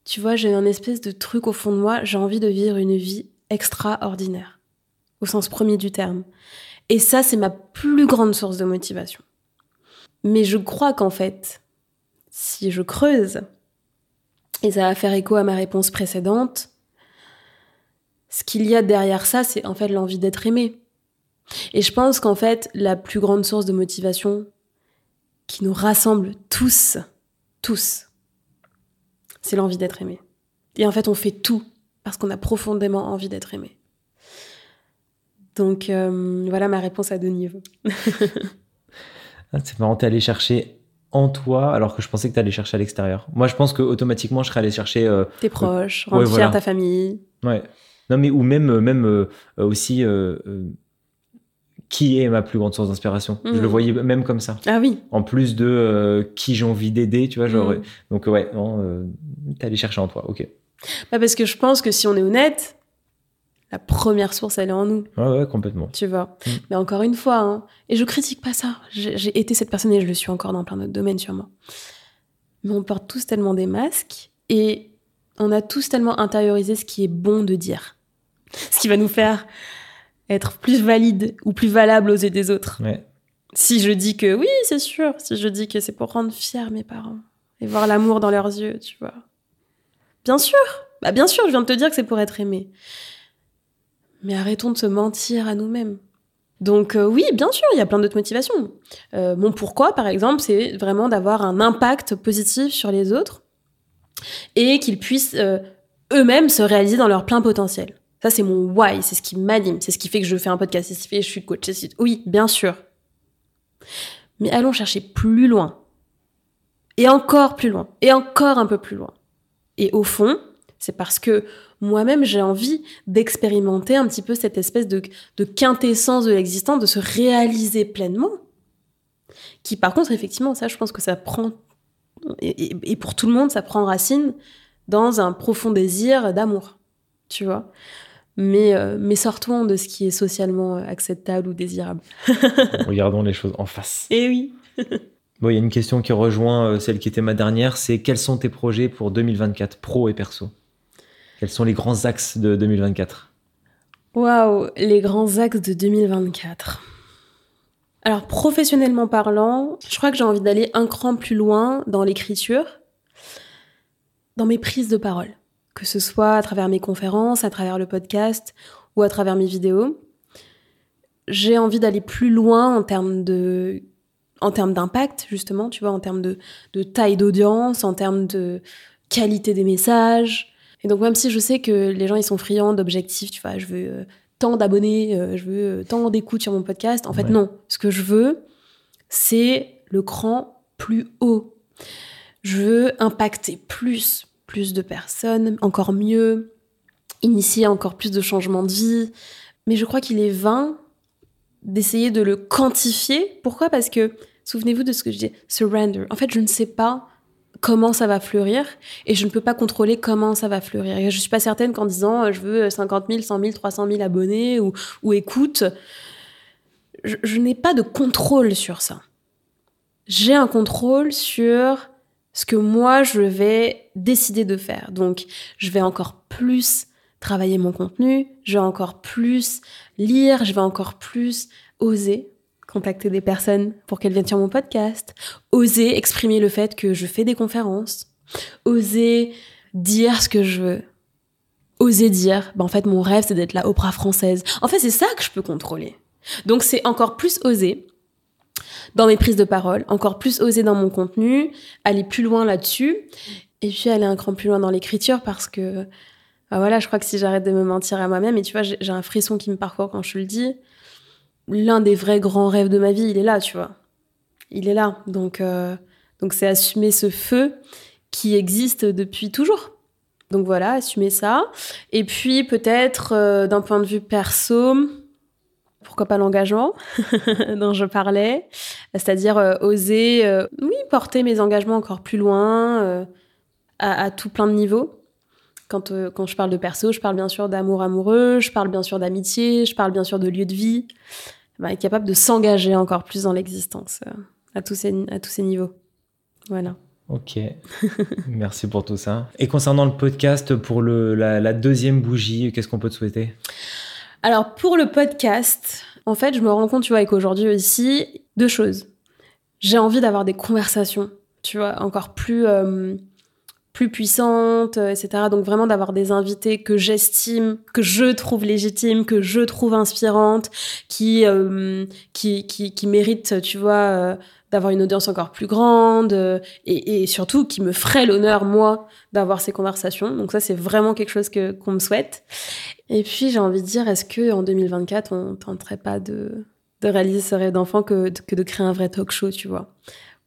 tu 0.05 0.21
vois, 0.21 0.35
j'ai 0.35 0.51
un 0.51 0.65
espèce 0.65 1.01
de 1.01 1.11
truc 1.11 1.45
au 1.45 1.53
fond 1.53 1.71
de 1.71 1.77
moi, 1.77 2.03
j'ai 2.03 2.17
envie 2.17 2.39
de 2.39 2.47
vivre 2.47 2.77
une 2.77 2.97
vie 2.97 3.27
extraordinaire, 3.51 4.59
au 5.21 5.27
sens 5.27 5.49
premier 5.49 5.77
du 5.77 5.91
terme. 5.91 6.23
Et 6.89 6.97
ça, 6.97 7.21
c'est 7.21 7.37
ma 7.37 7.51
plus 7.51 8.07
grande 8.07 8.33
source 8.33 8.57
de 8.57 8.65
motivation. 8.65 9.21
Mais 10.23 10.45
je 10.45 10.57
crois 10.57 10.93
qu'en 10.93 11.11
fait, 11.11 11.61
si 12.31 12.71
je 12.71 12.81
creuse, 12.81 13.41
et 14.63 14.71
ça 14.71 14.81
va 14.81 14.95
faire 14.95 15.13
écho 15.13 15.35
à 15.35 15.43
ma 15.43 15.53
réponse 15.53 15.91
précédente, 15.91 16.69
ce 18.29 18.43
qu'il 18.43 18.65
y 18.65 18.75
a 18.75 18.81
derrière 18.81 19.27
ça, 19.27 19.43
c'est 19.43 19.63
en 19.67 19.75
fait 19.75 19.89
l'envie 19.89 20.17
d'être 20.17 20.47
aimé. 20.47 20.81
Et 21.73 21.81
je 21.81 21.91
pense 21.91 22.19
qu'en 22.19 22.35
fait, 22.35 22.69
la 22.73 22.95
plus 22.95 23.19
grande 23.19 23.45
source 23.45 23.65
de 23.65 23.73
motivation 23.73 24.45
qui 25.47 25.63
nous 25.63 25.73
rassemble 25.73 26.31
tous, 26.49 26.97
tous, 27.61 28.07
c'est 29.41 29.55
l'envie 29.55 29.77
d'être 29.77 30.01
aimé. 30.01 30.19
Et 30.77 30.85
en 30.85 30.91
fait, 30.91 31.07
on 31.07 31.13
fait 31.13 31.31
tout 31.31 31.63
parce 32.03 32.17
qu'on 32.17 32.29
a 32.29 32.37
profondément 32.37 33.07
envie 33.07 33.29
d'être 33.29 33.53
aimé. 33.53 33.77
Donc 35.55 35.89
euh, 35.89 36.45
voilà 36.49 36.67
ma 36.67 36.79
réponse 36.79 37.11
à 37.11 37.17
deux 37.17 37.29
niveaux. 37.29 37.63
Ah, 39.53 39.59
c'est 39.63 39.79
marrant, 39.79 39.95
t'es 39.95 40.07
allé 40.07 40.19
chercher 40.19 40.81
en 41.11 41.29
toi 41.29 41.73
alors 41.73 41.95
que 41.95 42.01
je 42.01 42.09
pensais 42.09 42.29
que 42.29 42.35
t'allais 42.35 42.51
chercher 42.51 42.75
à 42.75 42.77
l'extérieur. 42.77 43.27
Moi, 43.33 43.47
je 43.47 43.55
pense 43.55 43.71
que 43.71 43.81
automatiquement, 43.81 44.43
je 44.43 44.49
serais 44.49 44.59
allé 44.59 44.71
chercher 44.71 45.07
euh, 45.07 45.23
tes 45.39 45.47
proches, 45.47 46.07
rendre 46.09 46.27
fier 46.27 46.51
ta 46.51 46.59
famille. 46.59 47.21
Ouais. 47.43 47.63
Non, 48.09 48.17
mais 48.17 48.31
ou 48.31 48.41
même, 48.41 48.79
même 48.81 49.05
euh, 49.05 49.29
aussi 49.57 50.03
qui 51.89 52.19
est 52.19 52.29
ma 52.29 52.41
plus 52.41 52.59
grande 52.59 52.73
source 52.73 52.89
d'inspiration. 52.89 53.39
Je 53.43 53.51
le 53.51 53.61
mhm. 53.61 53.65
voyais 53.65 53.91
même 53.91 54.23
comme 54.23 54.39
ça. 54.39 54.57
Ah 54.65 54.79
oui. 54.79 54.99
En 55.11 55.23
plus 55.23 55.55
de 55.55 55.65
euh, 55.65 56.23
qui 56.35 56.55
j'ai 56.55 56.65
envie 56.65 56.91
d'aider, 56.91 57.29
tu 57.29 57.39
vois, 57.39 57.47
genre. 57.47 57.69
Mhm. 57.69 57.81
Donc 58.11 58.27
ouais, 58.27 58.49
non, 58.53 58.79
euh, 58.81 59.03
t'es 59.59 59.67
allé 59.67 59.75
chercher 59.75 60.01
en 60.01 60.07
toi, 60.07 60.29
ok. 60.29 60.47
Bah 61.11 61.19
parce 61.19 61.35
que 61.35 61.45
je 61.45 61.57
pense 61.57 61.81
que 61.81 61.91
si 61.91 62.07
on 62.07 62.15
est 62.15 62.21
honnête, 62.21 62.77
La 63.71 63.79
première 63.79 64.33
source, 64.33 64.57
elle 64.59 64.69
est 64.69 64.73
en 64.73 64.85
nous. 64.85 65.05
Ouais, 65.17 65.39
ouais, 65.39 65.47
complètement. 65.47 65.89
Tu 65.91 66.05
vois. 66.05 66.37
Mm. 66.45 66.51
Mais 66.69 66.75
encore 66.75 67.01
une 67.01 67.15
fois, 67.15 67.39
hein, 67.39 67.65
et 67.89 67.95
je 67.95 68.05
critique 68.05 68.41
pas 68.41 68.53
ça. 68.53 68.77
J'ai 68.91 69.17
j'ai 69.17 69.37
été 69.37 69.53
cette 69.53 69.69
personne 69.69 69.91
et 69.91 70.01
je 70.01 70.07
le 70.07 70.13
suis 70.13 70.31
encore 70.31 70.53
dans 70.53 70.63
plein 70.63 70.77
d'autres 70.77 70.93
domaines 70.93 71.17
sûrement. 71.19 71.49
Mais 72.63 72.71
on 72.71 72.83
porte 72.83 73.07
tous 73.07 73.25
tellement 73.25 73.53
des 73.53 73.65
masques 73.65 74.31
et 74.49 74.91
on 75.37 75.51
a 75.51 75.61
tous 75.61 75.89
tellement 75.89 76.19
intériorisé 76.19 76.75
ce 76.75 76.85
qui 76.85 77.03
est 77.03 77.09
bon 77.09 77.43
de 77.43 77.55
dire. 77.55 77.97
Ce 78.71 78.79
qui 78.79 78.87
va 78.87 78.97
nous 78.97 79.07
faire 79.07 79.45
être 80.29 80.57
plus 80.57 80.81
valide 80.81 81.35
ou 81.45 81.53
plus 81.53 81.67
valable 81.67 82.09
aux 82.09 82.15
yeux 82.15 82.29
des 82.29 82.51
autres. 82.51 82.81
Ouais. 82.83 83.05
Si 83.53 83.79
je 83.79 83.91
dis 83.91 84.17
que 84.17 84.33
oui, 84.33 84.47
c'est 84.63 84.79
sûr. 84.79 85.13
Si 85.17 85.37
je 85.37 85.47
dis 85.47 85.67
que 85.67 85.79
c'est 85.79 85.93
pour 85.93 86.11
rendre 86.11 86.31
fiers 86.33 86.69
mes 86.71 86.83
parents 86.83 87.19
et 87.61 87.67
voir 87.67 87.87
l'amour 87.87 88.19
dans 88.19 88.31
leurs 88.31 88.47
yeux, 88.47 88.79
tu 88.79 88.97
vois. 88.99 89.13
Bien 90.25 90.37
sûr. 90.37 90.57
Bah 91.01 91.11
bien 91.11 91.27
sûr, 91.27 91.43
je 91.45 91.51
viens 91.51 91.61
de 91.61 91.65
te 91.65 91.73
dire 91.73 91.89
que 91.89 91.95
c'est 91.95 92.03
pour 92.03 92.19
être 92.19 92.39
aimé. 92.39 92.69
Mais 94.23 94.35
arrêtons 94.35 94.71
de 94.71 94.77
se 94.77 94.87
mentir 94.87 95.47
à 95.47 95.55
nous-mêmes. 95.55 95.99
Donc 96.61 96.95
euh, 96.95 97.05
oui, 97.05 97.23
bien 97.33 97.51
sûr, 97.51 97.67
il 97.73 97.77
y 97.77 97.81
a 97.81 97.85
plein 97.85 97.99
d'autres 97.99 98.17
motivations. 98.17 98.71
Euh, 99.13 99.35
mon 99.35 99.51
pourquoi, 99.51 99.93
par 99.93 100.07
exemple, 100.07 100.41
c'est 100.41 100.77
vraiment 100.77 101.09
d'avoir 101.09 101.43
un 101.43 101.59
impact 101.59 102.15
positif 102.15 102.73
sur 102.73 102.91
les 102.91 103.13
autres 103.13 103.43
et 104.55 104.79
qu'ils 104.79 104.99
puissent 104.99 105.35
euh, 105.35 105.59
eux-mêmes 106.13 106.49
se 106.49 106.63
réaliser 106.63 106.97
dans 106.97 107.07
leur 107.07 107.25
plein 107.25 107.41
potentiel. 107.41 107.95
Ça, 108.25 108.31
c'est 108.31 108.41
mon 108.41 108.73
why, 108.73 109.03
c'est 109.03 109.13
ce 109.13 109.21
qui 109.21 109.37
m'anime, 109.37 109.79
c'est 109.81 109.91
ce 109.91 109.99
qui 109.99 110.09
fait 110.09 110.19
que 110.19 110.25
je 110.25 110.35
fais 110.35 110.49
un 110.49 110.57
podcast, 110.57 110.87
c'est 110.87 110.95
ce 110.95 111.03
qui 111.03 111.09
fait 111.09 111.19
que 111.19 111.25
je 111.25 111.29
suis 111.29 111.45
coach. 111.45 111.69
Oui, 111.99 112.23
bien 112.25 112.47
sûr. 112.47 112.75
Mais 114.39 114.49
allons 114.49 114.71
chercher 114.71 114.99
plus 114.99 115.47
loin. 115.47 115.77
Et 116.97 117.07
encore 117.07 117.55
plus 117.55 117.69
loin. 117.69 117.87
Et 118.01 118.11
encore 118.11 118.57
un 118.57 118.65
peu 118.65 118.79
plus 118.79 118.95
loin. 118.95 119.13
Et 119.77 119.91
au 119.91 120.01
fond, 120.01 120.39
c'est 120.79 120.97
parce 120.97 121.19
que 121.19 121.45
moi-même, 121.81 122.23
j'ai 122.23 122.41
envie 122.41 122.83
d'expérimenter 123.05 123.95
un 123.95 124.07
petit 124.07 124.23
peu 124.23 124.33
cette 124.33 124.57
espèce 124.57 124.87
de, 124.87 125.03
quintessence 125.43 126.25
de 126.25 126.31
l'existence, 126.31 126.79
de 126.79 126.87
se 126.87 126.97
réaliser 126.97 127.85
pleinement. 127.85 128.31
Qui, 129.61 129.77
par 129.77 129.93
contre, 129.93 130.11
effectivement, 130.11 130.55
ça, 130.55 130.67
je 130.67 130.77
pense 130.77 130.91
que 130.91 130.99
ça 131.03 131.15
prend. 131.15 131.51
Et 132.41 132.95
pour 132.95 133.13
tout 133.13 133.27
le 133.27 133.33
monde, 133.33 133.51
ça 133.51 133.61
prend 133.61 133.85
racine 133.85 134.33
dans 134.87 135.21
un 135.21 135.31
profond 135.31 135.69
désir 135.69 136.33
d'amour. 136.33 136.79
Tu 137.29 137.45
vois? 137.45 137.71
Mais, 138.37 138.75
euh, 138.75 138.97
mais 138.99 139.15
sortons 139.15 139.65
de 139.65 139.75
ce 139.75 139.87
qui 139.87 140.07
est 140.07 140.11
socialement 140.11 140.75
acceptable 140.75 141.49
ou 141.49 141.53
désirable. 141.53 142.01
Regardons 142.87 143.23
les 143.23 143.33
choses 143.33 143.53
en 143.57 143.65
face. 143.65 144.07
Et 144.09 144.27
oui. 144.27 144.53
Bon, 145.41 145.49
il 145.49 145.55
y 145.55 145.57
a 145.57 145.59
une 145.59 145.69
question 145.69 146.01
qui 146.01 146.13
rejoint 146.13 146.65
euh, 146.65 146.79
celle 146.79 146.97
qui 146.97 147.09
était 147.09 147.21
ma 147.21 147.33
dernière, 147.33 147.75
c'est 147.75 148.01
quels 148.01 148.17
sont 148.17 148.37
tes 148.37 148.47
projets 148.47 148.87
pour 148.87 149.11
2024, 149.11 149.79
pro 149.79 150.07
et 150.07 150.13
perso? 150.13 150.49
Quels 151.41 151.49
sont 151.49 151.65
les 151.65 151.73
grands 151.73 152.05
axes 152.05 152.37
de 152.37 152.55
2024 152.55 153.33
Waouh, 154.15 154.69
les 154.77 155.01
grands 155.01 155.39
axes 155.39 155.59
de 155.59 155.73
2024. 155.73 156.81
Alors, 158.03 158.27
professionnellement 158.27 159.09
parlant, 159.09 159.77
je 159.89 159.97
crois 159.97 160.09
que 160.09 160.17
j'ai 160.17 160.23
envie 160.23 160.39
d'aller 160.39 160.69
un 160.73 160.87
cran 160.87 161.17
plus 161.17 161.35
loin 161.35 161.83
dans 161.85 162.05
l'écriture, 162.05 162.79
dans 164.37 164.45
mes 164.45 164.57
prises 164.57 164.87
de 164.87 164.97
parole. 164.97 165.35
Que 165.75 165.85
ce 165.85 165.99
soit 165.99 166.33
à 166.35 166.41
travers 166.41 166.67
mes 166.69 166.79
conférences, 166.79 167.43
à 167.43 167.49
travers 167.49 167.77
le 167.77 167.85
podcast 167.85 168.55
ou 168.95 169.03
à 169.03 169.09
travers 169.09 169.35
mes 169.35 169.45
vidéos. 169.45 170.01
J'ai 171.27 171.57
envie 171.57 171.79
d'aller 171.79 172.01
plus 172.01 172.29
loin 172.29 172.75
en 172.77 172.83
termes 172.83 173.23
de 173.23 173.83
en 174.41 174.51
termes 174.51 174.73
d'impact, 174.73 175.27
justement, 175.29 175.69
tu 175.69 175.79
vois, 175.79 175.91
en 175.91 175.99
termes 175.99 176.21
de, 176.21 176.37
de 176.73 176.83
taille 176.83 177.17
d'audience, 177.17 177.83
en 177.83 177.93
termes 177.93 178.27
de 178.27 178.61
qualité 179.09 179.53
des 179.53 179.63
messages. 179.63 180.53
Et 180.83 180.87
donc, 180.87 180.99
même 180.99 181.15
si 181.15 181.31
je 181.31 181.39
sais 181.39 181.61
que 181.61 181.89
les 181.89 182.07
gens, 182.07 182.15
ils 182.15 182.23
sont 182.23 182.37
friands 182.37 182.73
d'objectifs, 182.73 183.31
tu 183.31 183.41
vois, 183.41 183.57
je 183.57 183.65
veux 183.65 183.87
euh, 183.87 184.03
tant 184.37 184.57
d'abonnés, 184.57 185.15
euh, 185.17 185.37
je 185.37 185.45
veux 185.45 185.79
euh, 185.79 185.83
tant 185.83 186.09
d'écoutes 186.09 186.41
sur 186.41 186.51
mon 186.51 186.63
podcast. 186.63 187.07
En 187.07 187.13
fait, 187.13 187.23
Ouais. 187.23 187.29
non. 187.31 187.49
Ce 187.69 187.77
que 187.77 187.89
je 187.89 188.01
veux, 188.03 188.45
c'est 189.09 189.81
le 189.89 190.01
cran 190.01 190.61
plus 190.77 191.07
haut. 191.21 191.55
Je 192.43 192.57
veux 192.61 192.91
impacter 193.01 193.57
plus, 193.57 194.27
plus 194.47 194.73
de 194.73 194.81
personnes, 194.81 195.57
encore 195.61 195.93
mieux, 195.93 196.53
initier 197.21 197.67
encore 197.67 197.95
plus 197.95 198.11
de 198.11 198.21
changements 198.21 198.63
de 198.63 198.71
vie. 198.71 199.11
Mais 199.67 199.75
je 199.75 199.85
crois 199.85 200.01
qu'il 200.01 200.19
est 200.19 200.29
vain 200.29 200.77
d'essayer 201.63 202.11
de 202.11 202.21
le 202.21 202.35
quantifier. 202.35 203.39
Pourquoi? 203.43 203.69
Parce 203.69 203.89
que, 203.89 204.11
souvenez-vous 204.43 204.83
de 204.83 204.91
ce 204.91 205.03
que 205.03 205.11
je 205.11 205.17
dis, 205.17 205.31
surrender. 205.47 206.05
En 206.09 206.15
fait, 206.15 206.31
je 206.31 206.39
ne 206.39 206.47
sais 206.47 206.67
pas 206.67 207.07
comment 207.61 207.93
ça 207.93 208.05
va 208.05 208.19
fleurir 208.19 208.65
et 209.07 209.15
je 209.15 209.25
ne 209.25 209.31
peux 209.31 209.41
pas 209.41 209.55
contrôler 209.55 209.97
comment 209.99 210.35
ça 210.35 210.47
va 210.47 210.61
fleurir. 210.61 211.09
Je 211.09 211.19
suis 211.19 211.29
pas 211.29 211.39
certaine 211.39 211.73
qu'en 211.73 211.85
disant 211.85 212.25
euh, 212.25 212.31
je 212.31 212.41
veux 212.41 212.69
50 212.69 213.05
000, 213.09 213.21
100 213.21 213.39
000, 213.39 213.51
300 213.53 213.87
000 213.87 214.01
abonnés 214.01 214.59
ou, 214.59 214.73
ou 215.01 215.13
écoute, 215.13 215.63
je 217.03 217.37
n'ai 217.37 217.55
pas 217.55 217.73
de 217.73 217.81
contrôle 217.81 218.53
sur 218.55 218.81
ça. 218.81 219.01
J'ai 220.07 220.35
un 220.35 220.47
contrôle 220.47 221.11
sur 221.11 221.89
ce 222.35 222.45
que 222.45 222.55
moi 222.55 223.01
je 223.01 223.21
vais 223.21 223.89
décider 223.95 224.45
de 224.45 224.57
faire. 224.57 224.91
Donc, 224.91 225.25
je 225.57 225.71
vais 225.71 225.81
encore 225.81 226.21
plus 226.29 226.85
travailler 227.19 227.57
mon 227.57 227.71
contenu, 227.71 228.27
je 228.43 228.53
vais 228.53 228.63
encore 228.63 229.01
plus 229.01 229.61
lire, 229.97 230.45
je 230.45 230.53
vais 230.53 230.61
encore 230.61 230.95
plus 230.95 231.49
oser 231.79 232.29
contacter 232.67 233.09
des 233.09 233.21
personnes 233.21 233.73
pour 233.87 233.99
qu'elles 233.99 234.11
viennent 234.11 234.27
sur 234.27 234.37
mon 234.37 234.49
podcast, 234.49 235.15
oser 235.51 235.97
exprimer 235.97 236.39
le 236.39 236.49
fait 236.49 236.75
que 236.75 236.93
je 236.93 237.07
fais 237.07 237.23
des 237.23 237.35
conférences, 237.35 238.07
oser 238.65 239.33
dire 239.73 240.21
ce 240.21 240.27
que 240.27 240.43
je 240.43 240.61
veux, 240.61 240.83
oser 241.79 242.09
dire, 242.09 242.51
bah 242.55 242.65
en 242.65 242.67
fait 242.67 242.85
mon 242.85 243.01
rêve 243.01 243.23
c'est 243.25 243.33
d'être 243.33 243.53
la 243.53 243.65
Oprah 243.65 243.93
française. 243.93 244.43
En 244.61 244.67
fait 244.67 244.79
c'est 244.79 244.91
ça 244.91 245.07
que 245.15 245.23
je 245.23 245.31
peux 245.31 245.41
contrôler. 245.41 245.95
Donc 246.45 246.63
c'est 246.63 246.85
encore 246.85 247.15
plus 247.15 247.39
oser 247.45 247.87
dans 248.93 249.07
mes 249.07 249.17
prises 249.17 249.35
de 249.35 249.43
parole, 249.43 249.85
encore 249.87 250.19
plus 250.19 250.41
oser 250.41 250.63
dans 250.63 250.75
mon 250.75 250.89
contenu, 250.89 251.51
aller 251.83 252.03
plus 252.03 252.23
loin 252.23 252.45
là-dessus, 252.45 252.97
et 253.61 253.69
puis 253.69 253.89
aller 253.89 254.05
un 254.05 254.15
cran 254.15 254.33
plus 254.33 254.49
loin 254.49 254.59
dans 254.59 254.69
l'écriture 254.69 255.21
parce 255.21 255.47
que 255.47 255.87
bah 256.51 256.59
voilà, 256.59 256.79
je 256.79 256.87
crois 256.87 256.99
que 256.99 257.05
si 257.05 257.17
j'arrête 257.17 257.43
de 257.43 257.51
me 257.51 257.63
mentir 257.63 257.99
à 257.99 258.07
moi-même, 258.07 258.37
et 258.37 258.41
tu 258.41 258.51
vois, 258.51 258.61
j'ai 258.61 258.91
un 258.91 259.01
frisson 259.01 259.37
qui 259.37 259.49
me 259.49 259.55
parcourt 259.55 259.89
quand 259.89 260.03
je 260.03 260.19
le 260.19 260.25
dis, 260.25 260.55
l'un 261.47 261.81
des 261.81 261.95
vrais 261.95 262.19
grands 262.19 262.49
rêves 262.49 262.69
de 262.69 262.77
ma 262.77 262.91
vie, 262.91 263.05
il 263.09 263.17
est 263.17 263.23
là, 263.23 263.39
tu 263.39 263.57
vois. 263.57 263.71
Il 264.51 264.67
est 264.67 264.73
là. 264.73 264.99
Donc, 265.07 265.41
euh, 265.41 265.75
donc 266.21 266.33
c'est 266.33 266.47
assumer 266.47 266.91
ce 266.91 267.09
feu 267.09 267.55
qui 268.11 268.35
existe 268.35 268.85
depuis 268.85 269.31
toujours. 269.31 269.71
Donc 270.31 270.45
voilà, 270.45 270.73
assumer 270.73 271.09
ça. 271.09 271.51
Et 271.91 272.03
puis 272.03 272.43
peut-être 272.43 273.13
euh, 273.13 273.47
d'un 273.47 273.61
point 273.61 273.79
de 273.79 273.85
vue 273.85 274.01
perso, 274.01 274.75
pourquoi 275.85 276.05
pas 276.05 276.17
l'engagement 276.17 276.73
dont 277.55 277.73
je 277.73 277.85
parlais, 277.85 278.47
c'est-à-dire 278.93 279.37
euh, 279.37 279.55
oser, 279.61 280.25
euh, 280.25 280.47
oui, 280.61 280.75
porter 280.89 281.23
mes 281.23 281.39
engagements 281.39 281.77
encore 281.77 282.01
plus 282.01 282.17
loin, 282.17 282.81
euh, 282.81 283.05
à, 283.79 284.11
tout 284.11 284.29
plein 284.29 284.47
de 284.47 284.53
niveaux. 284.53 285.01
Quand, 285.67 285.91
quand 286.13 286.25
je 286.25 286.35
parle 286.35 286.49
de 286.49 286.57
perso, 286.57 286.91
je 286.91 286.99
parle 286.99 287.15
bien 287.15 287.29
sûr 287.29 287.49
d'amour 287.49 287.81
amoureux, 287.81 288.39
je 288.39 288.51
parle 288.51 288.67
bien 288.67 288.83
sûr 288.83 288.99
d'amitié, 288.99 289.65
je 289.65 289.75
parle 289.75 289.91
bien 289.91 290.03
sûr 290.03 290.19
de 290.19 290.27
lieu 290.27 290.45
de 290.45 290.53
vie. 290.53 290.87
Bah, 291.57 291.71
être 291.71 291.79
capable 291.79 292.05
de 292.05 292.13
s'engager 292.13 292.75
encore 292.75 293.03
plus 293.03 293.23
dans 293.23 293.33
l'existence 293.33 294.01
à, 294.53 294.61
tous 294.61 294.75
ces, 294.75 294.93
à 295.09 295.19
tous 295.19 295.29
ces 295.29 295.41
niveaux. 295.41 295.71
Voilà. 296.49 296.75
Ok, 297.07 297.39
merci 298.27 298.67
pour 298.67 298.83
tout 298.83 298.97
ça. 298.97 299.29
Et 299.39 299.47
concernant 299.47 299.85
le 299.85 299.95
podcast, 299.95 300.55
pour 300.55 300.81
le, 300.81 301.15
la, 301.15 301.39
la 301.39 301.53
deuxième 301.53 302.01
bougie, 302.01 302.51
qu'est-ce 302.51 302.67
qu'on 302.67 302.79
peut 302.79 302.89
te 302.89 302.95
souhaiter? 302.95 303.33
Alors 304.25 304.55
pour 304.55 304.75
le 304.75 304.87
podcast, 304.87 305.83
en 306.07 306.15
fait, 306.15 306.33
je 306.33 306.41
me 306.41 306.51
rends 306.51 306.67
compte, 306.67 306.81
tu 306.81 306.89
vois, 306.89 306.97
avec 306.97 307.13
aujourd'hui 307.13 307.47
aussi, 307.47 308.23
deux 308.37 308.47
choses. 308.47 308.87
J'ai 309.59 309.77
envie 309.77 310.01
d'avoir 310.01 310.25
des 310.25 310.33
conversations, 310.33 311.11
tu 311.43 311.57
vois, 311.57 311.79
encore 311.83 312.15
plus, 312.15 312.47
euh, 312.47 312.95
plus 313.71 313.91
puissantes, 313.91 314.79
euh, 314.79 314.89
etc. 314.89 315.25
Donc 315.29 315.45
vraiment 315.45 315.67
d'avoir 315.67 315.93
des 315.93 316.11
invités 316.11 316.63
que 316.63 316.75
j'estime, 316.75 317.59
que 317.71 317.83
je 317.83 318.05
trouve 318.13 318.45
légitimes, 318.45 319.05
que 319.05 319.21
je 319.21 319.41
trouve 319.41 319.75
inspirantes, 319.75 320.49
qui, 320.87 321.27
euh, 321.27 321.85
qui, 322.13 322.47
qui, 322.47 322.73
qui 322.73 322.87
méritent, 322.87 323.43
tu 323.43 323.59
vois, 323.59 324.17
d'avoir 324.51 324.71
une 324.71 324.81
audience 324.81 325.07
encore 325.07 325.31
plus 325.31 325.47
grande 325.47 326.13
euh, 326.13 326.39
et, 326.65 327.07
surtout 327.07 327.45
qui 327.45 327.61
me 327.61 327.71
ferait 327.71 328.05
l'honneur, 328.05 328.45
moi, 328.45 328.87
d'avoir 329.13 329.41
ces 329.41 329.51
conversations. 329.51 330.15
Donc 330.15 330.31
ça, 330.31 330.39
c'est 330.39 330.53
vraiment 330.53 330.93
quelque 330.93 331.09
chose 331.09 331.29
que 331.29 331.51
qu'on 331.51 331.71
me 331.71 331.79
souhaite. 331.79 332.23
Et 332.89 333.03
puis 333.03 333.29
j'ai 333.31 333.39
envie 333.39 333.61
de 333.61 333.67
dire, 333.67 333.87
est-ce 333.87 334.05
que 334.05 334.31
en 334.31 334.43
2024, 334.43 335.13
on 335.13 335.35
tenterait 335.35 335.77
pas 335.77 335.99
de, 335.99 336.45
de 336.81 336.87
réaliser 336.87 337.21
ce 337.21 337.35
rêve 337.35 337.51
d'enfant 337.51 337.83
que, 337.83 338.09
que 338.09 338.35
de 338.35 338.43
créer 338.43 338.65
un 338.65 338.73
vrai 338.73 338.89
talk 338.89 339.11
show, 339.11 339.31
tu 339.31 339.47
vois, 339.47 339.73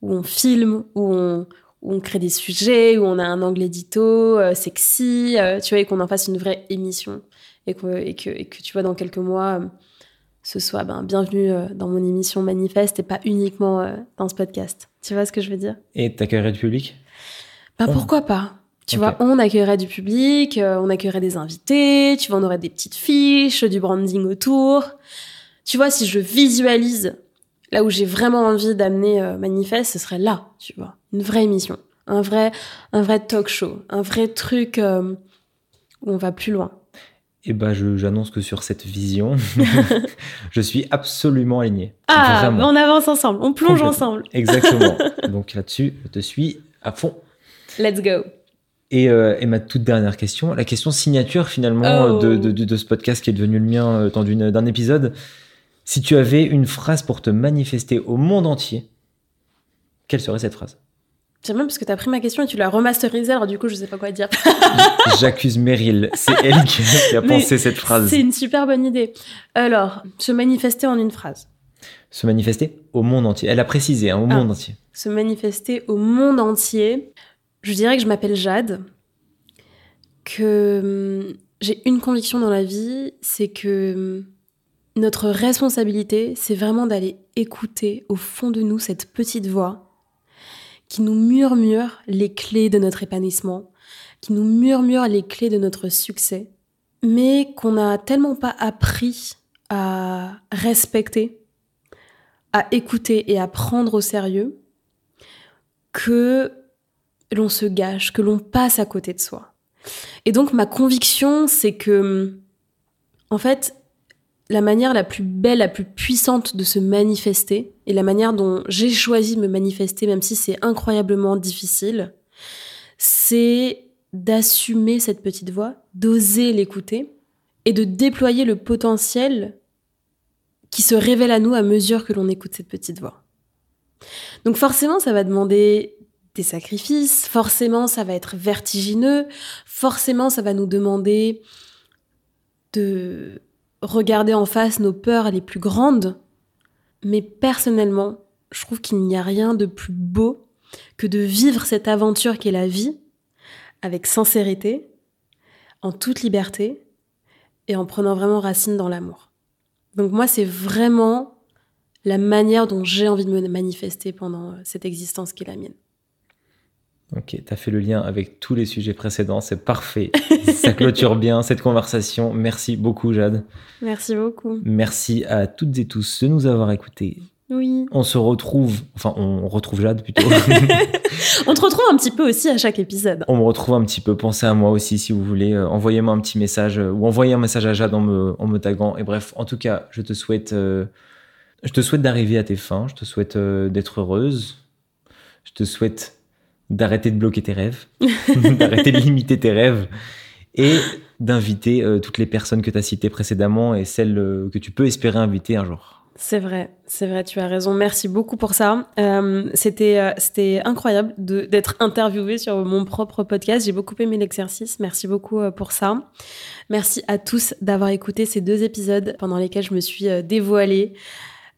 où 0.02 0.12
on 0.12 0.22
filme, 0.22 0.84
où 0.94 1.14
on, 1.14 1.46
où 1.82 1.92
on 1.94 2.00
crée 2.00 2.18
des 2.18 2.28
sujets, 2.28 2.98
où 2.98 3.04
on 3.04 3.18
a 3.18 3.24
un 3.24 3.42
angle 3.42 3.62
édito 3.62 4.02
euh, 4.38 4.54
sexy, 4.54 5.36
euh, 5.38 5.60
tu 5.60 5.74
vois, 5.74 5.80
et 5.80 5.84
qu'on 5.84 6.00
en 6.00 6.08
fasse 6.08 6.28
une 6.28 6.38
vraie 6.38 6.66
émission, 6.70 7.22
et 7.66 7.74
que, 7.74 7.96
et 7.96 8.14
que, 8.14 8.30
et 8.30 8.46
que 8.46 8.60
tu 8.62 8.72
vois, 8.72 8.82
dans 8.82 8.94
quelques 8.94 9.18
mois, 9.18 9.60
ce 10.48 10.60
soit 10.60 10.84
ben, 10.84 11.02
bienvenue 11.02 11.50
euh, 11.50 11.66
dans 11.74 11.88
mon 11.88 11.98
émission 11.98 12.40
manifeste 12.40 12.98
et 13.00 13.02
pas 13.02 13.20
uniquement 13.26 13.82
euh, 13.82 13.96
dans 14.16 14.30
ce 14.30 14.34
podcast. 14.34 14.88
Tu 15.02 15.12
vois 15.12 15.26
ce 15.26 15.32
que 15.32 15.42
je 15.42 15.50
veux 15.50 15.58
dire? 15.58 15.76
Et 15.94 16.14
t'accueillerais 16.14 16.52
le 16.52 16.56
public? 16.56 16.96
Ben 17.78 17.86
pourquoi 17.86 18.22
pas? 18.22 18.54
Tu 18.86 18.96
vois, 18.96 19.18
on 19.20 19.38
accueillerait 19.38 19.76
du 19.76 19.86
public, 19.86 20.56
euh, 20.56 20.80
on 20.80 20.88
accueillerait 20.88 21.20
des 21.20 21.36
invités, 21.36 22.16
tu 22.18 22.30
vois, 22.30 22.40
on 22.40 22.42
aurait 22.42 22.56
des 22.56 22.70
petites 22.70 22.94
fiches, 22.94 23.62
du 23.64 23.78
branding 23.78 24.24
autour. 24.24 24.84
Tu 25.66 25.76
vois, 25.76 25.90
si 25.90 26.06
je 26.06 26.18
visualise 26.18 27.14
là 27.70 27.84
où 27.84 27.90
j'ai 27.90 28.06
vraiment 28.06 28.46
envie 28.46 28.74
d'amener 28.74 29.20
euh, 29.20 29.36
Manifeste, 29.36 29.92
ce 29.92 29.98
serait 29.98 30.18
là, 30.18 30.46
tu 30.58 30.72
vois, 30.78 30.96
une 31.12 31.20
vraie 31.20 31.44
émission, 31.44 31.76
un 32.06 32.22
vrai, 32.22 32.52
un 32.94 33.02
vrai 33.02 33.20
talk 33.20 33.48
show, 33.48 33.82
un 33.90 34.00
vrai 34.00 34.28
truc 34.28 34.78
euh, 34.78 35.14
où 36.00 36.10
on 36.10 36.16
va 36.16 36.32
plus 36.32 36.52
loin. 36.52 36.70
Et 37.50 37.54
bah, 37.54 37.72
je- 37.72 37.96
j'annonce 37.96 38.30
que 38.30 38.42
sur 38.42 38.62
cette 38.62 38.84
vision, 38.84 39.36
je 40.50 40.60
suis 40.60 40.86
absolument 40.90 41.60
aligné. 41.60 41.94
Ah, 42.06 42.40
Vraiment. 42.44 42.68
on 42.68 42.76
avance 42.76 43.08
ensemble, 43.08 43.38
on 43.42 43.54
plonge 43.54 43.80
ensemble. 43.82 44.22
Exactement. 44.34 44.96
Donc 45.28 45.54
là-dessus, 45.54 45.94
je 46.04 46.08
te 46.08 46.18
suis 46.20 46.60
à 46.82 46.92
fond. 46.92 47.14
Let's 47.78 48.02
go. 48.02 48.24
Et, 48.90 49.08
euh, 49.08 49.36
et 49.40 49.46
ma 49.46 49.60
toute 49.60 49.82
dernière 49.82 50.16
question, 50.18 50.52
la 50.54 50.64
question 50.64 50.90
signature 50.90 51.48
finalement 51.48 52.04
Oh. 52.04 52.18
de, 52.18 52.36
de- 52.36 52.52
de- 52.52 52.64
de 52.64 52.76
ce 52.76 52.84
podcast 52.84 53.24
qui 53.24 53.30
est 53.30 53.34
devenu 53.34 53.58
le 53.58 53.64
mien 53.64 53.86
euh, 53.88 54.10
dans 54.10 54.24
d'une- 54.24 54.50
d'un 54.50 54.66
épisode. 54.66 55.14
Si 55.86 56.02
tu 56.02 56.16
avais 56.16 56.42
une 56.44 56.66
phrase 56.66 57.02
pour 57.02 57.22
te 57.22 57.30
manifester 57.30 57.98
au 57.98 58.18
monde 58.18 58.46
entier, 58.46 58.88
quelle 60.06 60.20
serait 60.20 60.38
cette 60.40 60.54
phrase? 60.54 60.76
J'aime 61.44 61.56
bien 61.56 61.66
parce 61.66 61.78
que 61.78 61.84
t'as 61.84 61.96
pris 61.96 62.10
ma 62.10 62.20
question 62.20 62.42
et 62.42 62.46
tu 62.46 62.56
l'as 62.56 62.68
remasterisée, 62.68 63.32
alors 63.32 63.46
du 63.46 63.58
coup, 63.58 63.68
je 63.68 63.74
sais 63.76 63.86
pas 63.86 63.96
quoi 63.96 64.10
dire. 64.10 64.28
J'accuse 65.20 65.56
Meryl, 65.56 66.10
c'est 66.14 66.34
elle 66.42 66.64
qui, 66.64 66.82
a 67.16 67.20
Mais 67.20 67.28
pensé 67.28 67.58
cette 67.58 67.76
phrase. 67.78 68.08
C'est 68.10 68.20
une 68.20 68.32
super 68.32 68.66
bonne 68.66 68.84
idée. 68.84 69.12
Alors, 69.54 70.02
se 70.18 70.32
manifester 70.32 70.86
en 70.88 70.98
une 70.98 71.10
phrase. 71.12 71.48
Se 72.10 72.26
manifester 72.26 72.80
au 72.92 73.02
monde 73.02 73.24
entier. 73.26 73.48
Elle 73.48 73.60
a 73.60 73.64
précisé, 73.64 74.10
hein, 74.10 74.18
au 74.18 74.24
Ah. 74.28 74.34
monde 74.34 74.50
entier. 74.50 74.74
Se 74.92 75.08
manifester 75.08 75.84
au 75.86 75.96
monde 75.96 76.40
entier. 76.40 77.12
Je 77.62 77.72
dirais 77.72 77.96
que 77.96 78.02
je 78.02 78.08
m'appelle 78.08 78.34
Jade, 78.34 78.80
que 80.24 81.24
hum, 81.28 81.34
j'ai 81.60 81.80
une 81.88 82.00
conviction 82.00 82.40
dans 82.40 82.50
la 82.50 82.64
vie, 82.64 83.12
c'est 83.20 83.48
que 83.48 83.94
hum, 83.94 84.24
notre 84.96 85.28
responsabilité, 85.28 86.34
c'est 86.36 86.54
vraiment 86.56 86.86
d'aller 86.86 87.16
écouter 87.36 88.04
au 88.08 88.16
fond 88.16 88.50
de 88.50 88.62
nous 88.62 88.78
cette 88.80 89.12
petite 89.12 89.46
voix 89.46 89.87
qui 90.88 91.02
nous 91.02 91.14
murmure 91.14 91.98
les 92.06 92.32
clés 92.32 92.70
de 92.70 92.78
notre 92.78 93.02
épanouissement, 93.02 93.70
qui 94.20 94.32
nous 94.32 94.44
murmure 94.44 95.06
les 95.06 95.22
clés 95.22 95.48
de 95.48 95.58
notre 95.58 95.88
succès, 95.88 96.50
mais 97.02 97.52
qu'on 97.56 97.72
n'a 97.72 97.98
tellement 97.98 98.34
pas 98.34 98.54
appris 98.58 99.34
à 99.70 100.40
respecter, 100.50 101.38
à 102.52 102.66
écouter 102.70 103.30
et 103.30 103.38
à 103.38 103.46
prendre 103.46 103.94
au 103.94 104.00
sérieux 104.00 104.58
que 105.92 106.52
l'on 107.32 107.48
se 107.48 107.66
gâche, 107.66 108.12
que 108.12 108.22
l'on 108.22 108.38
passe 108.38 108.78
à 108.78 108.86
côté 108.86 109.12
de 109.12 109.20
soi. 109.20 109.52
Et 110.24 110.32
donc 110.32 110.52
ma 110.52 110.66
conviction, 110.66 111.46
c'est 111.46 111.74
que, 111.74 112.38
en 113.30 113.38
fait, 113.38 113.74
la 114.50 114.60
manière 114.60 114.94
la 114.94 115.04
plus 115.04 115.22
belle, 115.22 115.58
la 115.58 115.68
plus 115.68 115.84
puissante 115.84 116.56
de 116.56 116.64
se 116.64 116.78
manifester, 116.78 117.74
et 117.86 117.92
la 117.92 118.02
manière 118.02 118.32
dont 118.32 118.64
j'ai 118.68 118.90
choisi 118.90 119.36
de 119.36 119.40
me 119.40 119.48
manifester, 119.48 120.06
même 120.06 120.22
si 120.22 120.36
c'est 120.36 120.56
incroyablement 120.64 121.36
difficile, 121.36 122.14
c'est 122.96 123.84
d'assumer 124.12 125.00
cette 125.00 125.22
petite 125.22 125.50
voix, 125.50 125.76
d'oser 125.94 126.52
l'écouter, 126.52 127.12
et 127.64 127.72
de 127.74 127.84
déployer 127.84 128.46
le 128.46 128.56
potentiel 128.56 129.58
qui 130.70 130.82
se 130.82 130.94
révèle 130.94 131.30
à 131.30 131.38
nous 131.38 131.52
à 131.52 131.62
mesure 131.62 132.04
que 132.04 132.14
l'on 132.14 132.28
écoute 132.28 132.54
cette 132.54 132.68
petite 132.68 133.00
voix. 133.00 133.24
Donc 134.44 134.56
forcément, 134.56 135.00
ça 135.00 135.12
va 135.12 135.24
demander 135.24 135.96
des 136.34 136.42
sacrifices, 136.42 137.26
forcément, 137.26 137.86
ça 137.86 138.04
va 138.04 138.14
être 138.14 138.36
vertigineux, 138.36 139.26
forcément, 139.66 140.30
ça 140.30 140.40
va 140.40 140.54
nous 140.54 140.66
demander 140.66 141.42
de 142.72 143.42
regarder 143.82 144.34
en 144.34 144.46
face 144.46 144.80
nos 144.80 144.92
peurs 144.92 145.30
les 145.30 145.40
plus 145.40 145.60
grandes. 145.60 146.18
Mais 147.04 147.22
personnellement, 147.22 148.18
je 148.50 148.64
trouve 148.64 148.80
qu'il 148.80 148.98
n'y 148.98 149.16
a 149.16 149.22
rien 149.22 149.54
de 149.54 149.66
plus 149.66 149.92
beau 149.92 150.46
que 150.96 151.06
de 151.06 151.18
vivre 151.18 151.64
cette 151.64 151.88
aventure 151.88 152.38
qu'est 152.38 152.50
la 152.50 152.66
vie 152.66 152.98
avec 153.82 154.06
sincérité, 154.06 154.90
en 155.82 155.92
toute 155.92 156.22
liberté 156.22 156.82
et 157.68 157.76
en 157.76 157.86
prenant 157.86 158.14
vraiment 158.14 158.40
racine 158.40 158.76
dans 158.76 158.88
l'amour. 158.88 159.30
Donc 159.94 160.12
moi, 160.12 160.26
c'est 160.26 160.44
vraiment 160.44 161.38
la 162.04 162.18
manière 162.18 162.66
dont 162.66 162.84
j'ai 162.84 163.08
envie 163.08 163.24
de 163.24 163.30
me 163.30 163.46
manifester 163.46 164.12
pendant 164.12 164.52
euh, 164.52 164.60
cette 164.64 164.84
existence 164.84 165.32
qui 165.32 165.44
est 165.44 165.46
la 165.46 165.56
mienne. 165.56 165.74
Ok, 167.16 167.42
tu 167.46 167.52
as 167.52 167.56
fait 167.56 167.70
le 167.70 167.80
lien 167.80 168.00
avec 168.02 168.38
tous 168.38 168.54
les 168.54 168.66
sujets 168.66 168.92
précédents, 168.92 169.40
c'est 169.40 169.64
parfait. 169.64 170.12
Ça 170.54 170.72
clôture 170.72 171.16
bien 171.16 171.42
cette 171.42 171.62
conversation. 171.62 172.34
Merci 172.34 172.76
beaucoup, 172.76 173.14
Jade. 173.14 173.44
Merci 173.80 174.14
beaucoup. 174.14 174.58
Merci 174.64 175.24
à 175.24 175.46
toutes 175.46 175.78
et 175.78 175.86
tous 175.86 176.22
de 176.22 176.28
nous 176.28 176.46
avoir 176.46 176.70
écoutés. 176.70 177.16
Oui. 177.48 177.86
On 177.92 178.02
se 178.02 178.18
retrouve, 178.18 178.82
enfin, 178.94 179.14
on 179.16 179.48
retrouve 179.48 179.80
Jade 179.80 180.02
plutôt. 180.02 180.22
On 181.46 181.54
te 181.54 181.60
retrouve 181.60 181.84
un 181.90 181.96
petit 181.96 182.10
peu 182.10 182.28
aussi 182.28 182.48
à 182.48 182.58
chaque 182.58 182.78
épisode. 182.78 183.24
on 183.26 183.36
me 183.36 183.42
retrouve 183.42 183.74
un 183.74 183.84
petit 183.84 184.00
peu. 184.00 184.16
Pensez 184.16 184.46
à 184.46 184.52
moi 184.52 184.70
aussi 184.70 184.98
si 184.98 185.12
vous 185.12 185.24
voulez. 185.24 185.54
Euh, 185.54 185.66
Envoyez-moi 185.66 186.12
un 186.12 186.20
petit 186.20 186.38
message 186.38 186.78
euh, 186.78 186.90
ou 186.90 187.06
envoyez 187.06 187.32
un 187.32 187.38
message 187.38 187.64
à 187.64 187.72
Jade 187.72 187.94
en 187.94 188.00
me, 188.00 188.34
en 188.38 188.46
me 188.46 188.58
taguant. 188.58 188.96
Et 188.98 189.02
bref, 189.02 189.32
en 189.36 189.44
tout 189.44 189.56
cas, 189.56 189.88
je 189.90 190.02
te 190.02 190.12
souhaite, 190.12 190.52
euh, 190.52 190.84
je 191.62 191.72
te 191.72 191.80
souhaite 191.80 192.02
d'arriver 192.02 192.36
à 192.36 192.44
tes 192.44 192.56
fins. 192.56 192.86
Je 192.88 192.94
te 192.94 193.04
souhaite 193.06 193.38
d'être 193.38 194.00
heureuse. 194.00 194.58
Je 195.44 195.52
te 195.52 195.64
souhaite 195.64 196.17
d'arrêter 196.70 197.10
de 197.10 197.16
bloquer 197.16 197.42
tes 197.42 197.52
rêves, 197.52 197.86
d'arrêter 198.58 198.92
de 198.92 198.98
limiter 198.98 199.38
tes 199.38 199.52
rêves 199.52 199.88
et 200.54 200.76
d'inviter 201.20 201.82
euh, 201.82 201.98
toutes 201.98 202.18
les 202.18 202.26
personnes 202.26 202.62
que 202.62 202.70
tu 202.70 202.78
as 202.78 202.82
citées 202.82 203.10
précédemment 203.10 203.74
et 203.74 203.84
celles 203.84 204.18
euh, 204.18 204.50
que 204.52 204.58
tu 204.58 204.70
peux 204.70 204.86
espérer 204.86 205.18
inviter 205.18 205.56
un 205.56 205.64
jour. 205.64 206.02
C'est 206.20 206.40
vrai, 206.40 206.70
c'est 206.86 207.06
vrai, 207.06 207.22
tu 207.22 207.38
as 207.38 207.46
raison. 207.46 207.74
Merci 207.74 208.08
beaucoup 208.08 208.36
pour 208.36 208.52
ça. 208.54 208.88
Euh, 208.98 209.48
c'était, 209.54 210.14
c'était 210.16 210.60
incroyable 210.64 211.14
d'être 211.16 211.76
interviewée 211.78 212.38
sur 212.38 212.56
mon 212.64 212.84
propre 212.84 213.22
podcast. 213.22 213.66
J'ai 213.66 213.72
beaucoup 213.72 213.94
aimé 214.00 214.18
l'exercice. 214.18 214.80
Merci 214.80 215.06
beaucoup 215.06 215.40
pour 215.52 215.70
ça. 215.70 216.10
Merci 216.70 217.04
à 217.06 217.18
tous 217.18 217.54
d'avoir 217.62 217.90
écouté 217.90 218.26
ces 218.26 218.40
deux 218.40 218.64
épisodes 218.64 219.14
pendant 219.20 219.36
lesquels 219.36 219.62
je 219.62 219.72
me 219.72 219.80
suis 219.80 220.06
dévoilée 220.24 220.94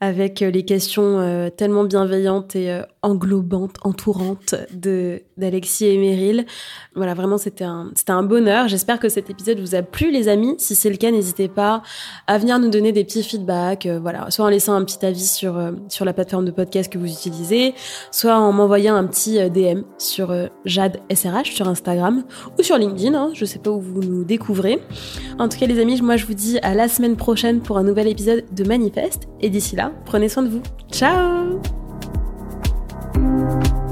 avec 0.01 0.41
les 0.41 0.65
questions 0.67 1.51
tellement 1.57 1.85
bienveillantes 1.85 2.55
et 2.55 2.83
englobantes, 3.03 3.77
entourantes 3.83 4.55
de 4.73 5.23
d'Alexis 5.37 5.87
et 5.87 5.99
Meryl. 5.99 6.45
Voilà, 6.95 7.15
vraiment, 7.15 7.39
c'était 7.39 7.65
un, 7.65 7.91
c'était 7.95 8.13
un 8.13 8.23
bonheur. 8.23 8.69
J'espère 8.69 9.01
que 9.01 9.09
cet 9.09 9.31
épisode 9.31 9.59
vous 9.59 9.75
a 9.75 9.83
plu, 9.83 10.11
les 10.11 10.29
amis. 10.29 10.55
Si 10.59 10.75
c'est 10.75 10.91
le 10.91 10.97
cas, 10.97 11.11
n'hésitez 11.11 11.49
pas 11.49 11.83
à 12.27 12.39
venir 12.39 12.59
nous 12.59 12.69
donner 12.69 12.93
des 12.93 13.05
petits 13.05 13.23
feedbacks, 13.23 13.87
euh, 13.87 13.99
voilà, 14.01 14.31
soit 14.31 14.45
en 14.45 14.49
laissant 14.49 14.75
un 14.75 14.85
petit 14.85 15.05
avis 15.05 15.27
sur, 15.27 15.57
euh, 15.57 15.73
sur 15.89 16.05
la 16.05 16.13
plateforme 16.13 16.45
de 16.45 16.51
podcast 16.51 16.93
que 16.93 16.99
vous 16.99 17.11
utilisez, 17.11 17.75
soit 18.11 18.37
en 18.37 18.53
m'envoyant 18.53 18.95
un 18.95 19.07
petit 19.07 19.39
euh, 19.39 19.49
DM 19.49 19.83
sur 19.99 20.35
Jade 20.65 21.01
SRH 21.13 21.53
sur 21.53 21.69
Instagram 21.69 22.25
ou 22.59 22.63
sur 22.63 22.77
LinkedIn, 22.77 23.15
hein, 23.15 23.31
je 23.35 23.45
sais 23.45 23.59
pas 23.59 23.71
où 23.71 23.81
vous 23.81 24.03
nous 24.03 24.25
découvrez. 24.25 24.79
En 25.39 25.49
tout 25.49 25.59
cas, 25.59 25.67
les 25.67 25.81
amis, 25.81 26.01
moi 26.03 26.17
je 26.17 26.27
vous 26.27 26.35
dis 26.35 26.59
à 26.59 26.75
la 26.75 26.89
semaine 26.89 27.17
prochaine 27.17 27.61
pour 27.61 27.79
un 27.79 27.83
nouvel 27.83 28.09
épisode 28.09 28.45
de 28.53 28.65
Manifeste, 28.65 29.29
et 29.41 29.49
d'ici 29.49 29.77
là, 29.77 29.93
prenez 30.05 30.29
soin 30.29 30.43
de 30.43 30.49
vous. 30.49 30.63
Ciao 30.93 31.61
Bye. 33.13 33.90